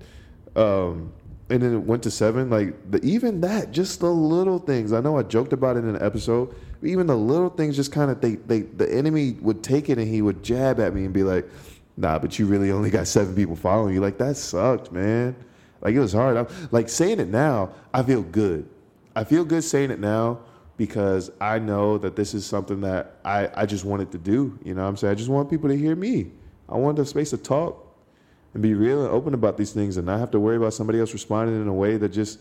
um, 0.56 1.12
and 1.50 1.62
then 1.62 1.74
it 1.74 1.82
went 1.82 2.02
to 2.04 2.10
seven. 2.10 2.50
Like 2.50 2.90
the, 2.90 3.04
even 3.04 3.40
that, 3.42 3.72
just 3.72 4.00
the 4.00 4.10
little 4.10 4.58
things. 4.58 4.92
I 4.92 5.00
know 5.00 5.18
I 5.18 5.22
joked 5.22 5.52
about 5.52 5.76
it 5.76 5.80
in 5.80 5.94
an 5.94 6.02
episode. 6.02 6.54
But 6.80 6.90
even 6.90 7.06
the 7.06 7.16
little 7.16 7.48
things, 7.48 7.76
just 7.76 7.92
kind 7.92 8.10
of 8.10 8.20
they, 8.20 8.36
they, 8.36 8.60
the 8.60 8.92
enemy 8.92 9.32
would 9.40 9.62
take 9.62 9.88
it 9.88 9.98
and 9.98 10.06
he 10.06 10.22
would 10.22 10.42
jab 10.42 10.80
at 10.80 10.94
me 10.94 11.04
and 11.04 11.12
be 11.12 11.22
like, 11.22 11.48
"Nah, 11.96 12.18
but 12.18 12.38
you 12.38 12.46
really 12.46 12.70
only 12.70 12.90
got 12.90 13.06
seven 13.06 13.34
people 13.34 13.56
following 13.56 13.94
you." 13.94 14.00
Like 14.00 14.18
that 14.18 14.36
sucked, 14.36 14.92
man. 14.92 15.36
Like 15.80 15.94
it 15.94 16.00
was 16.00 16.12
hard. 16.12 16.36
I'm, 16.36 16.48
like 16.70 16.88
saying 16.88 17.20
it 17.20 17.28
now, 17.28 17.70
I 17.92 18.02
feel 18.02 18.22
good. 18.22 18.68
I 19.14 19.24
feel 19.24 19.44
good 19.44 19.64
saying 19.64 19.90
it 19.90 20.00
now 20.00 20.40
because 20.76 21.30
I 21.40 21.58
know 21.58 21.98
that 21.98 22.16
this 22.16 22.34
is 22.34 22.44
something 22.44 22.80
that 22.82 23.16
I, 23.24 23.48
I 23.54 23.66
just 23.66 23.84
wanted 23.84 24.12
to 24.12 24.18
do. 24.18 24.58
You 24.62 24.74
know 24.74 24.82
what 24.82 24.88
I'm 24.88 24.96
saying? 24.96 25.12
I 25.12 25.14
just 25.14 25.30
want 25.30 25.48
people 25.48 25.68
to 25.68 25.76
hear 25.76 25.96
me. 25.96 26.32
I 26.68 26.76
want 26.76 26.98
a 26.98 27.04
space 27.04 27.30
to 27.30 27.38
talk 27.38 27.86
and 28.52 28.62
be 28.62 28.74
real 28.74 29.04
and 29.04 29.10
open 29.12 29.34
about 29.34 29.56
these 29.56 29.72
things 29.72 29.96
and 29.96 30.06
not 30.06 30.18
have 30.18 30.30
to 30.32 30.40
worry 30.40 30.56
about 30.56 30.74
somebody 30.74 31.00
else 31.00 31.12
responding 31.12 31.60
in 31.60 31.68
a 31.68 31.74
way 31.74 31.96
that 31.96 32.08
just 32.08 32.40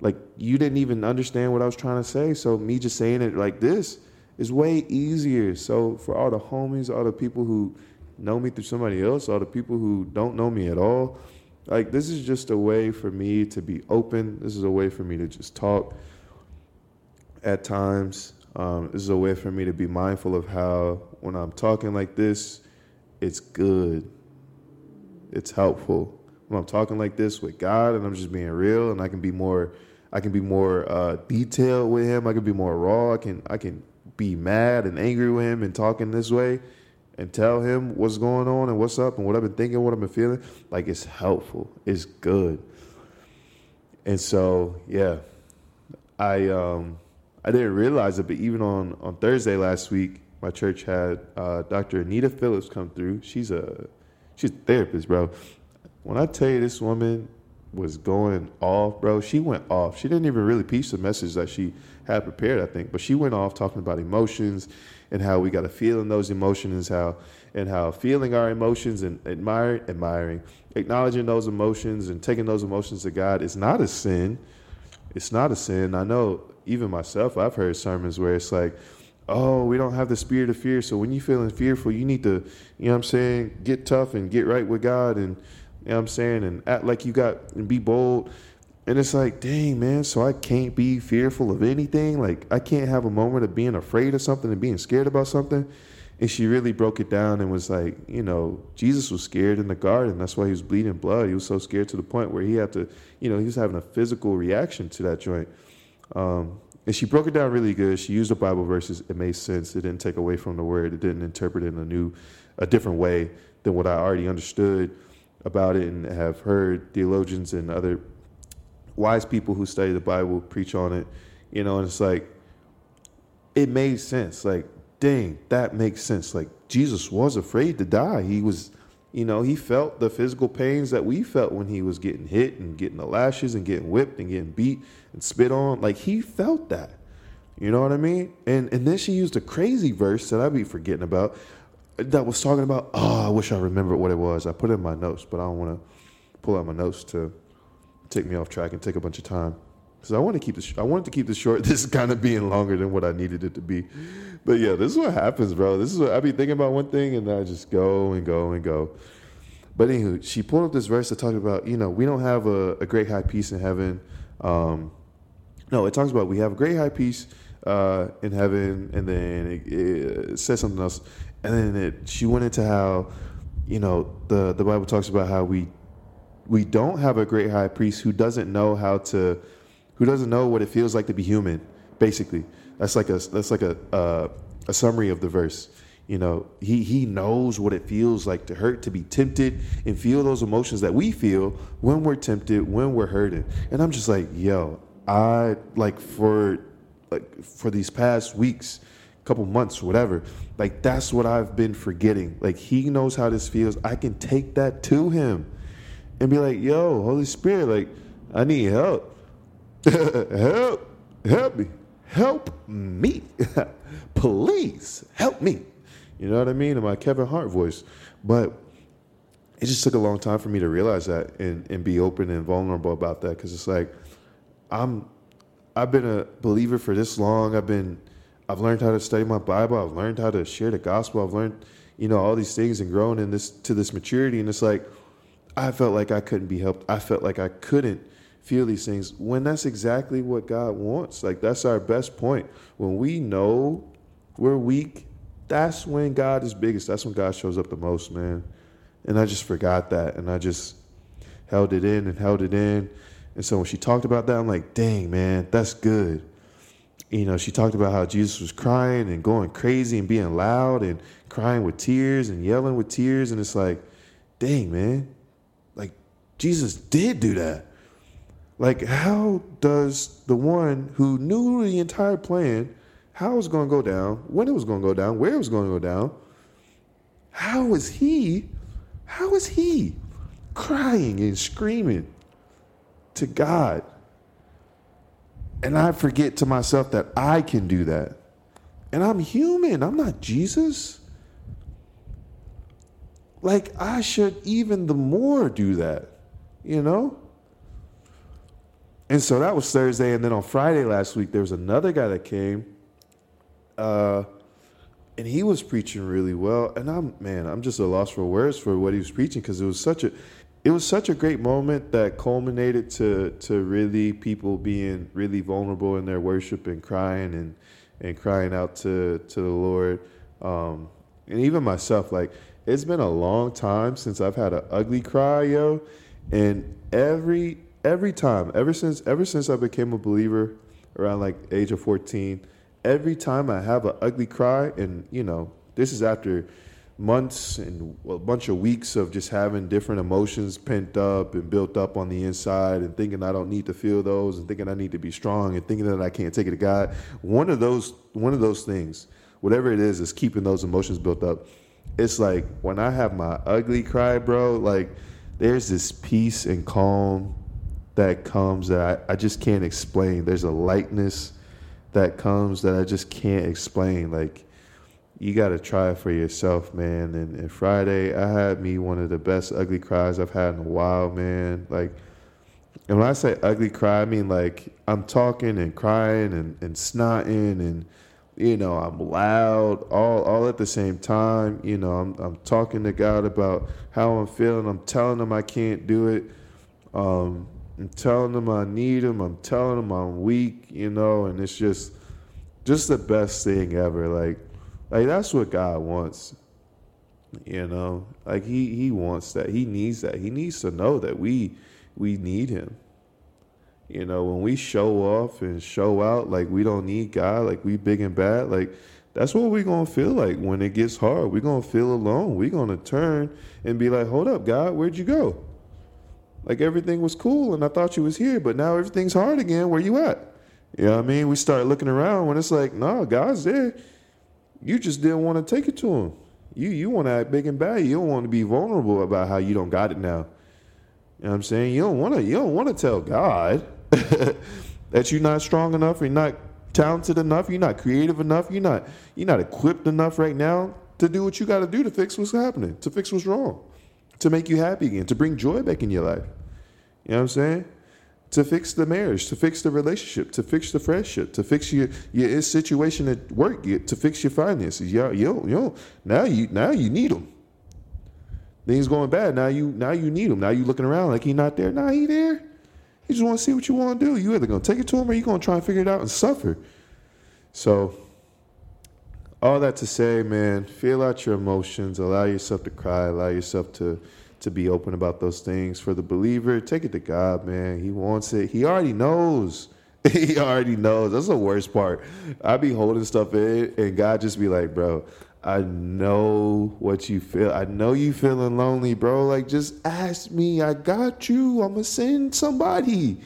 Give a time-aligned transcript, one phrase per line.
[0.00, 2.34] like you didn't even understand what I was trying to say.
[2.34, 4.00] So me just saying it like this
[4.38, 5.54] is way easier.
[5.54, 7.74] So for all the homies, all the people who
[8.18, 11.18] know me through somebody else, all the people who don't know me at all,
[11.66, 14.38] like this is just a way for me to be open.
[14.40, 15.94] This is a way for me to just talk
[17.44, 18.34] at times.
[18.56, 21.94] Um, this is a way for me to be mindful of how when I'm talking
[21.94, 22.60] like this,
[23.20, 24.10] it's good
[25.32, 29.00] it's helpful when I'm talking like this with God and I'm just being real and
[29.00, 29.72] I can be more
[30.12, 32.26] I can be more uh, detailed with him.
[32.26, 33.14] I can be more raw.
[33.14, 33.82] I can I can
[34.18, 36.60] be mad and angry with him and talking this way
[37.18, 39.92] and tell him what's going on and what's up and what I've been thinking, what
[39.92, 40.42] I've been feeling.
[40.70, 41.70] Like it's helpful.
[41.84, 42.62] It's good.
[44.04, 45.18] And so yeah,
[46.18, 46.98] I um
[47.44, 51.62] I didn't realize it, but even on on Thursday last week, my church had uh,
[51.62, 52.00] Dr.
[52.00, 53.22] Anita Phillips come through.
[53.22, 53.86] She's a
[54.36, 55.30] She's a therapist, bro.
[56.02, 57.28] When I tell you this woman
[57.72, 59.98] was going off, bro, she went off.
[59.98, 61.72] She didn't even really piece the message that she
[62.04, 64.68] had prepared, I think, but she went off talking about emotions
[65.12, 67.16] and how we got to feel in those emotions, how
[67.54, 70.42] and how feeling our emotions and admiring, admiring,
[70.74, 74.38] acknowledging those emotions and taking those emotions to God is not a sin.
[75.14, 75.94] It's not a sin.
[75.94, 78.74] I know even myself, I've heard sermons where it's like,
[79.28, 80.80] oh, we don't have the spirit of fear.
[80.80, 82.44] So when you're feeling fearful, you need to,
[82.78, 85.36] you know what I'm saying, get tough and get right with God and,
[85.84, 88.30] you know what I'm saying, and act like you got, and be bold.
[88.86, 92.20] And it's like, dang, man, so I can't be fearful of anything?
[92.20, 95.28] Like, I can't have a moment of being afraid of something and being scared about
[95.28, 95.70] something?
[96.18, 99.68] And she really broke it down and was like, you know, Jesus was scared in
[99.68, 100.18] the garden.
[100.18, 101.28] That's why he was bleeding blood.
[101.28, 102.88] He was so scared to the point where he had to,
[103.20, 105.48] you know, he was having a physical reaction to that joint.
[106.14, 107.98] Um, and she broke it down really good.
[107.98, 109.02] She used the Bible verses.
[109.08, 109.76] It made sense.
[109.76, 110.92] It didn't take away from the word.
[110.92, 112.12] It didn't interpret it in a new,
[112.58, 113.30] a different way
[113.62, 114.96] than what I already understood
[115.44, 118.00] about it and have heard theologians and other
[118.96, 121.06] wise people who study the Bible preach on it.
[121.50, 122.28] You know, and it's like
[123.54, 124.44] it made sense.
[124.44, 124.66] Like,
[125.00, 126.34] dang, that makes sense.
[126.34, 128.22] Like Jesus was afraid to die.
[128.22, 128.70] He was
[129.12, 132.58] you know, he felt the physical pains that we felt when he was getting hit
[132.58, 134.80] and getting the lashes and getting whipped and getting beat
[135.12, 135.82] and spit on.
[135.82, 136.92] Like he felt that.
[137.60, 138.32] You know what I mean?
[138.46, 141.36] And and then she used a crazy verse that I'd be forgetting about
[141.98, 144.46] that was talking about, oh, I wish I remembered what it was.
[144.46, 147.04] I put it in my notes, but I don't want to pull out my notes
[147.04, 147.32] to
[148.12, 149.54] take me off track and take a bunch of time.
[150.00, 150.72] because I want to keep this.
[150.76, 151.62] I wanted to keep this short.
[151.68, 153.86] This is kind of being longer than what I needed it to be.
[154.44, 155.78] But yeah, this is what happens, bro.
[155.78, 158.52] This is what I be thinking about one thing and I just go and go
[158.52, 158.90] and go.
[159.76, 162.46] But anywho, she pulled up this verse that talks about, you know, we don't have
[162.46, 164.00] a, a great high priest in heaven.
[164.40, 164.92] Um,
[165.70, 167.34] no, it talks about we have a great high priest
[167.66, 171.00] uh, in heaven, and then it, it, says something else,
[171.42, 173.10] and then it, she went into how,
[173.66, 175.68] you know, the the Bible talks about how we
[176.46, 179.40] we don't have a great high priest who doesn't know how to,
[179.94, 181.60] who doesn't know what it feels like to be human,
[181.98, 182.44] basically.
[182.78, 184.28] That's like a that's like a uh,
[184.68, 185.68] a summary of the verse.
[186.08, 189.98] You know, he he knows what it feels like to hurt, to be tempted, and
[189.98, 191.50] feel those emotions that we feel
[191.80, 193.44] when we're tempted, when we're hurting.
[193.70, 196.58] And I'm just like, yo, I like for
[197.10, 198.80] like for these past weeks,
[199.24, 200.24] couple months, whatever.
[200.58, 202.36] Like that's what I've been forgetting.
[202.40, 203.76] Like he knows how this feels.
[203.84, 205.46] I can take that to him
[206.22, 207.88] and be like, yo, Holy Spirit, like
[208.32, 209.14] I need help.
[209.84, 210.88] help.
[211.24, 211.66] Help me
[212.12, 213.22] help me.
[214.14, 215.62] Please help me.
[216.18, 216.76] You know what I mean?
[216.76, 217.84] In my Kevin Hart voice.
[218.22, 218.52] But
[219.60, 222.30] it just took a long time for me to realize that and, and be open
[222.30, 223.92] and vulnerable about that because it's like
[224.70, 225.06] I'm
[225.74, 227.56] I've been a believer for this long.
[227.56, 227.98] I've been
[228.48, 229.78] I've learned how to study my Bible.
[229.78, 231.24] I've learned how to share the gospel.
[231.24, 231.64] I've learned
[231.96, 234.38] you know all these things and grown in this to this maturity.
[234.38, 234.86] And it's like
[235.56, 236.90] I felt like I couldn't be helped.
[236.90, 238.00] I felt like I couldn't
[238.42, 241.22] feel these things when that's exactly what God wants.
[241.22, 242.48] Like that's our best point.
[242.76, 243.92] When we know
[244.36, 245.06] we're weak,
[245.48, 246.86] that's when God is biggest.
[246.86, 248.42] That's when God shows up the most, man.
[249.04, 250.16] And I just forgot that.
[250.16, 250.76] And I just
[251.46, 252.88] held it in and held it in.
[253.34, 256.28] And so when she talked about that, I'm like, dang, man, that's good.
[257.10, 260.82] You know, she talked about how Jesus was crying and going crazy and being loud
[260.82, 263.30] and crying with tears and yelling with tears.
[263.30, 263.82] And it's like,
[264.38, 265.14] dang, man,
[266.42, 267.66] Jesus did do that.
[268.58, 272.74] Like, how does the one who knew the entire plan,
[273.12, 275.34] how it was going to go down, when it was going to go down, where
[275.34, 276.12] it was going to go down,
[277.30, 278.48] how is he
[279.04, 279.94] how is he
[280.54, 282.12] crying and screaming
[283.14, 283.84] to God?
[285.62, 288.16] And I forget to myself that I can do that.
[288.90, 290.98] And I'm human, I'm not Jesus.
[293.42, 296.11] Like, I should even the more do that,
[296.64, 297.18] you know?
[299.08, 300.14] And so that was Thursday.
[300.14, 302.64] And then on Friday last week, there was another guy that came.
[303.76, 304.24] Uh,
[305.18, 306.72] and he was preaching really well.
[306.76, 309.60] And I'm man, I'm just a loss for words for what he was preaching because
[309.60, 310.12] it was such a
[310.64, 315.96] it was such a great moment that culminated to to really people being really vulnerable
[315.96, 317.54] in their worship and crying and
[318.00, 320.00] and crying out to to the Lord.
[320.40, 320.88] Um,
[321.28, 322.32] and even myself, like
[322.66, 325.82] it's been a long time since I've had an ugly cry, yo.
[326.30, 330.56] And every every time, ever since ever since I became a believer
[330.98, 332.40] around like age of 14,
[332.84, 336.46] every time I have an ugly cry, and you know, this is after
[336.98, 341.76] months and a bunch of weeks of just having different emotions pent up and built
[341.76, 344.74] up on the inside and thinking I don't need to feel those and thinking I
[344.74, 346.94] need to be strong and thinking that I can't take it to God.
[347.22, 349.08] One of those one of those things,
[349.40, 351.46] whatever it is, is keeping those emotions built up.
[351.98, 354.90] It's like when I have my ugly cry, bro, like
[355.38, 357.34] there's this peace and calm
[357.94, 360.24] that comes that I, I just can't explain.
[360.24, 361.32] There's a lightness
[361.92, 364.10] that comes that I just can't explain.
[364.10, 364.44] Like
[365.18, 367.14] you got to try it for yourself, man.
[367.14, 370.60] And, and, Friday, I had me one of the best ugly cries I've had in
[370.60, 371.66] a while, man.
[371.70, 371.92] Like,
[372.88, 376.74] and when I say ugly cry, I mean like I'm talking and crying and, and
[376.74, 377.84] snotting and
[378.42, 381.60] you know I'm loud all all at the same time.
[381.62, 384.66] You know I'm I'm talking to God about how I'm feeling.
[384.66, 386.24] I'm telling him I can't do it.
[386.92, 387.46] Um,
[387.78, 391.56] I'm telling him I need him I'm telling him I'm weak, you know, and it's
[391.56, 391.92] just
[392.64, 394.08] just the best thing ever.
[394.08, 394.38] Like
[394.90, 396.34] like that's what God wants.
[397.46, 399.50] You know, like he he wants that.
[399.50, 400.16] He needs that.
[400.16, 401.52] He needs to know that we
[401.96, 402.76] we need him.
[403.92, 407.62] You know, when we show off and show out like we don't need God, like
[407.62, 408.72] we big and bad, like
[409.12, 411.30] that's what we're gonna feel like when it gets hard.
[411.30, 412.36] We're gonna feel alone.
[412.36, 415.44] We're gonna turn and be like, Hold up, God, where'd you go?
[416.44, 419.68] Like everything was cool and I thought you was here, but now everything's hard again.
[419.68, 420.26] Where you at?
[420.78, 421.28] You know what I mean?
[421.28, 423.76] We start looking around when it's like, no, God's there.
[424.62, 426.12] You just didn't want to take it to him.
[426.54, 427.84] You you want to act big and bad.
[427.84, 430.24] You don't want to be vulnerable about how you don't got it now.
[431.18, 431.74] You know what I'm saying?
[431.74, 433.66] You don't want to you don't want to tell God
[434.90, 436.36] that you're not strong enough, you're not
[436.72, 441.08] talented enough, you're not creative enough, you're not you're not equipped enough right now to
[441.08, 443.62] do what you got to do to fix what's happening, to fix what's wrong
[444.22, 446.22] to make you happy again, to bring joy back in your life.
[447.04, 447.64] You know what I'm saying?
[448.30, 451.88] To fix the marriage, to fix the relationship, to fix the friendship, to fix your
[452.12, 454.92] your situation at work, to fix your finances.
[454.92, 455.74] Yo, yo, yo.
[456.04, 457.32] Now you now you need them.
[458.64, 459.34] Things going bad.
[459.34, 460.38] Now you now you need him.
[460.38, 461.72] Now you looking around like he not there.
[461.72, 462.44] Nah, he there.
[463.12, 464.16] He just want to see what you want to do.
[464.16, 466.00] You either gonna take it to him or you gonna try and figure it out
[466.00, 466.56] and suffer.
[467.52, 467.94] So
[469.42, 473.70] all that to say, man, feel out your emotions, allow yourself to cry, allow yourself
[473.74, 474.00] to
[474.40, 475.78] to be open about those things.
[475.78, 477.82] For the believer, take it to God, man.
[477.82, 478.50] He wants it.
[478.50, 479.68] He already knows.
[480.10, 481.12] he already knows.
[481.12, 482.02] That's the worst part.
[482.42, 485.04] I be holding stuff in, and God just be like, bro,
[485.44, 487.52] I know what you feel.
[487.52, 489.26] I know you feeling lonely, bro.
[489.26, 490.62] Like, just ask me.
[490.62, 491.62] I got you.
[491.62, 493.18] I'm gonna send somebody.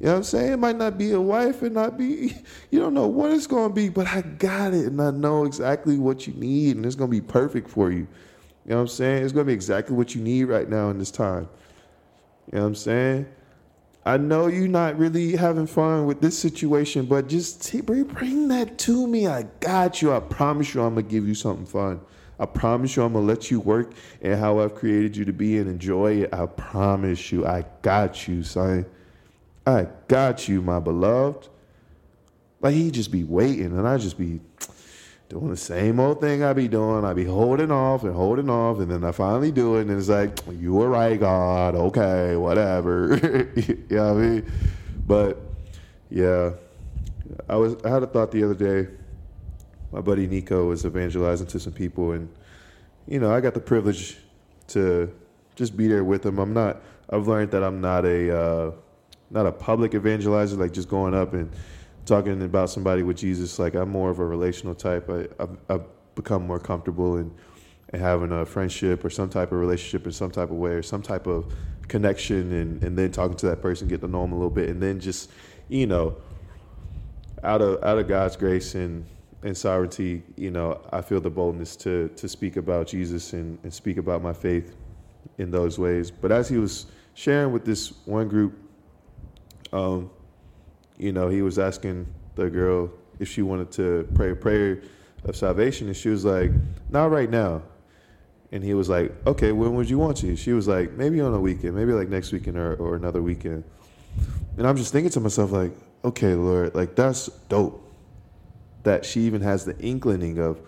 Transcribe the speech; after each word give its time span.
You 0.00 0.06
know 0.06 0.12
what 0.12 0.18
I'm 0.18 0.24
saying? 0.24 0.52
It 0.52 0.56
might 0.58 0.76
not 0.76 0.98
be 0.98 1.12
a 1.12 1.20
wife 1.20 1.62
and 1.62 1.74
not 1.74 1.96
be, 1.96 2.36
you 2.70 2.78
don't 2.80 2.92
know 2.92 3.06
what 3.06 3.30
it's 3.30 3.46
to 3.46 3.68
be, 3.70 3.88
but 3.88 4.06
I 4.06 4.20
got 4.20 4.74
it 4.74 4.86
and 4.86 5.00
I 5.00 5.10
know 5.10 5.44
exactly 5.44 5.96
what 5.98 6.26
you 6.26 6.34
need 6.34 6.76
and 6.76 6.84
it's 6.84 6.96
to 6.96 7.06
be 7.06 7.20
perfect 7.20 7.70
for 7.70 7.90
you. 7.90 8.06
You 8.66 8.70
know 8.70 8.76
what 8.76 8.82
I'm 8.82 8.88
saying? 8.88 9.24
It's 9.24 9.32
to 9.32 9.44
be 9.44 9.52
exactly 9.52 9.96
what 9.96 10.14
you 10.14 10.20
need 10.20 10.44
right 10.44 10.68
now 10.68 10.90
in 10.90 10.98
this 10.98 11.10
time. 11.10 11.48
You 12.52 12.58
know 12.58 12.62
what 12.62 12.66
I'm 12.68 12.74
saying? 12.74 13.26
I 14.06 14.18
know 14.18 14.48
you're 14.48 14.68
not 14.68 14.98
really 14.98 15.34
having 15.34 15.66
fun 15.66 16.04
with 16.04 16.20
this 16.20 16.38
situation, 16.38 17.06
but 17.06 17.26
just 17.26 17.72
bring 17.86 18.48
that 18.48 18.76
to 18.80 19.06
me. 19.06 19.26
I 19.26 19.44
got 19.60 20.02
you. 20.02 20.12
I 20.12 20.20
promise 20.20 20.74
you 20.74 20.82
I'm 20.82 20.94
to 20.96 21.02
give 21.02 21.26
you 21.26 21.34
something 21.34 21.64
fun. 21.64 22.00
I 22.38 22.46
promise 22.46 22.96
you, 22.96 23.04
I'm 23.04 23.12
gonna 23.12 23.24
let 23.24 23.50
you 23.50 23.60
work 23.60 23.92
and 24.20 24.38
how 24.38 24.58
I've 24.58 24.74
created 24.74 25.16
you 25.16 25.24
to 25.24 25.32
be 25.32 25.58
and 25.58 25.68
enjoy 25.68 26.22
it. 26.22 26.34
I 26.34 26.46
promise 26.46 27.30
you, 27.30 27.46
I 27.46 27.64
got 27.82 28.26
you, 28.26 28.42
son. 28.42 28.86
I 29.66 29.86
got 30.08 30.48
you, 30.48 30.60
my 30.60 30.80
beloved. 30.80 31.48
Like 32.60 32.74
he 32.74 32.90
just 32.90 33.12
be 33.12 33.24
waiting, 33.24 33.66
and 33.66 33.86
I 33.86 33.98
just 33.98 34.18
be 34.18 34.40
doing 35.28 35.50
the 35.50 35.56
same 35.56 35.98
old 36.00 36.20
thing 36.20 36.42
I 36.42 36.52
be 36.52 36.68
doing. 36.68 37.04
I 37.04 37.12
be 37.12 37.24
holding 37.24 37.70
off 37.70 38.04
and 38.04 38.14
holding 38.14 38.50
off, 38.50 38.78
and 38.78 38.90
then 38.90 39.04
I 39.04 39.12
finally 39.12 39.50
do 39.50 39.76
it, 39.76 39.82
and 39.82 39.90
it's 39.98 40.08
like, 40.08 40.38
you 40.58 40.74
were 40.74 40.88
right, 40.88 41.18
God. 41.18 41.74
Okay, 41.74 42.36
whatever. 42.36 43.16
you 43.56 43.86
know 43.90 44.14
what 44.14 44.22
I 44.22 44.26
mean? 44.26 44.52
But 45.06 45.40
yeah, 46.10 46.52
I 47.48 47.56
was. 47.56 47.76
I 47.84 47.90
had 47.90 48.02
a 48.02 48.06
thought 48.06 48.30
the 48.30 48.44
other 48.44 48.54
day. 48.54 48.90
My 49.92 50.00
buddy 50.00 50.26
Nico 50.26 50.66
was 50.66 50.84
evangelizing 50.84 51.46
to 51.48 51.60
some 51.60 51.72
people, 51.72 52.12
and 52.12 52.28
you 53.06 53.20
know, 53.20 53.32
I 53.32 53.40
got 53.40 53.54
the 53.54 53.60
privilege 53.60 54.18
to 54.68 55.12
just 55.54 55.76
be 55.76 55.88
there 55.88 56.04
with 56.04 56.24
him. 56.24 56.38
I'm 56.38 56.52
not. 56.52 56.82
I've 57.10 57.28
learned 57.28 57.50
that 57.52 57.62
I'm 57.62 57.80
not 57.80 58.04
a 58.04 58.36
uh, 58.36 58.70
not 59.30 59.46
a 59.46 59.52
public 59.52 59.92
evangelizer, 59.92 60.58
like 60.58 60.72
just 60.72 60.88
going 60.88 61.14
up 61.14 61.34
and 61.34 61.50
talking 62.04 62.42
about 62.42 62.70
somebody 62.70 63.02
with 63.02 63.16
Jesus, 63.16 63.58
like 63.58 63.74
I'm 63.74 63.90
more 63.90 64.10
of 64.10 64.18
a 64.18 64.24
relational 64.24 64.74
type. 64.74 65.08
I, 65.08 65.26
I've, 65.42 65.56
I've 65.68 65.84
become 66.14 66.46
more 66.46 66.58
comfortable 66.58 67.16
in, 67.16 67.32
in, 67.92 68.00
having 68.00 68.32
a 68.32 68.44
friendship 68.44 69.04
or 69.04 69.10
some 69.10 69.28
type 69.28 69.52
of 69.52 69.58
relationship 69.58 70.06
in 70.06 70.12
some 70.12 70.30
type 70.30 70.50
of 70.50 70.56
way 70.56 70.70
or 70.70 70.82
some 70.82 71.02
type 71.02 71.26
of 71.26 71.52
connection 71.88 72.52
and, 72.52 72.82
and 72.82 72.96
then 72.96 73.10
talking 73.10 73.36
to 73.38 73.46
that 73.46 73.62
person, 73.62 73.88
get 73.88 74.00
to 74.00 74.08
know 74.08 74.22
them 74.22 74.32
a 74.32 74.36
little 74.36 74.50
bit, 74.50 74.68
and 74.68 74.82
then 74.82 75.00
just, 75.00 75.30
you 75.68 75.86
know, 75.86 76.16
out 77.42 77.60
of 77.60 77.82
out 77.82 77.98
of 77.98 78.08
God's 78.08 78.36
grace 78.36 78.74
and, 78.74 79.04
and 79.42 79.56
sovereignty, 79.56 80.22
you 80.36 80.50
know, 80.50 80.80
I 80.92 81.02
feel 81.02 81.20
the 81.20 81.30
boldness 81.30 81.76
to 81.76 82.08
to 82.16 82.28
speak 82.28 82.56
about 82.56 82.86
Jesus 82.86 83.32
and, 83.32 83.58
and 83.62 83.72
speak 83.72 83.96
about 83.98 84.22
my 84.22 84.32
faith 84.32 84.74
in 85.38 85.50
those 85.50 85.78
ways. 85.78 86.10
But 86.10 86.32
as 86.32 86.48
he 86.48 86.58
was 86.58 86.86
sharing 87.14 87.52
with 87.52 87.64
this 87.64 87.92
one 88.06 88.28
group, 88.28 88.58
um, 89.72 90.10
you 91.04 91.12
know, 91.12 91.28
he 91.28 91.42
was 91.42 91.58
asking 91.58 92.06
the 92.34 92.48
girl 92.48 92.90
if 93.18 93.28
she 93.28 93.42
wanted 93.42 93.70
to 93.72 94.08
pray 94.14 94.30
a 94.30 94.34
prayer 94.34 94.80
of 95.24 95.36
salvation, 95.36 95.86
and 95.86 95.96
she 95.96 96.08
was 96.08 96.24
like, 96.24 96.50
"Not 96.88 97.10
right 97.10 97.30
now." 97.30 97.62
And 98.52 98.64
he 98.64 98.72
was 98.72 98.88
like, 98.88 99.12
"Okay, 99.26 99.52
when 99.52 99.74
would 99.74 99.90
you 99.90 99.98
want 99.98 100.16
to?" 100.18 100.34
She 100.34 100.52
was 100.54 100.66
like, 100.66 100.92
"Maybe 100.92 101.20
on 101.20 101.34
a 101.34 101.40
weekend, 101.40 101.76
maybe 101.76 101.92
like 101.92 102.08
next 102.08 102.32
weekend 102.32 102.56
or, 102.56 102.74
or 102.76 102.96
another 102.96 103.20
weekend." 103.20 103.64
And 104.56 104.66
I'm 104.66 104.76
just 104.76 104.92
thinking 104.92 105.10
to 105.10 105.20
myself, 105.20 105.52
like, 105.52 105.72
"Okay, 106.04 106.34
Lord, 106.34 106.74
like 106.74 106.96
that's 106.96 107.28
dope." 107.50 107.82
That 108.84 109.04
she 109.04 109.20
even 109.22 109.42
has 109.42 109.64
the 109.64 109.78
inkling 109.78 110.38
of, 110.38 110.60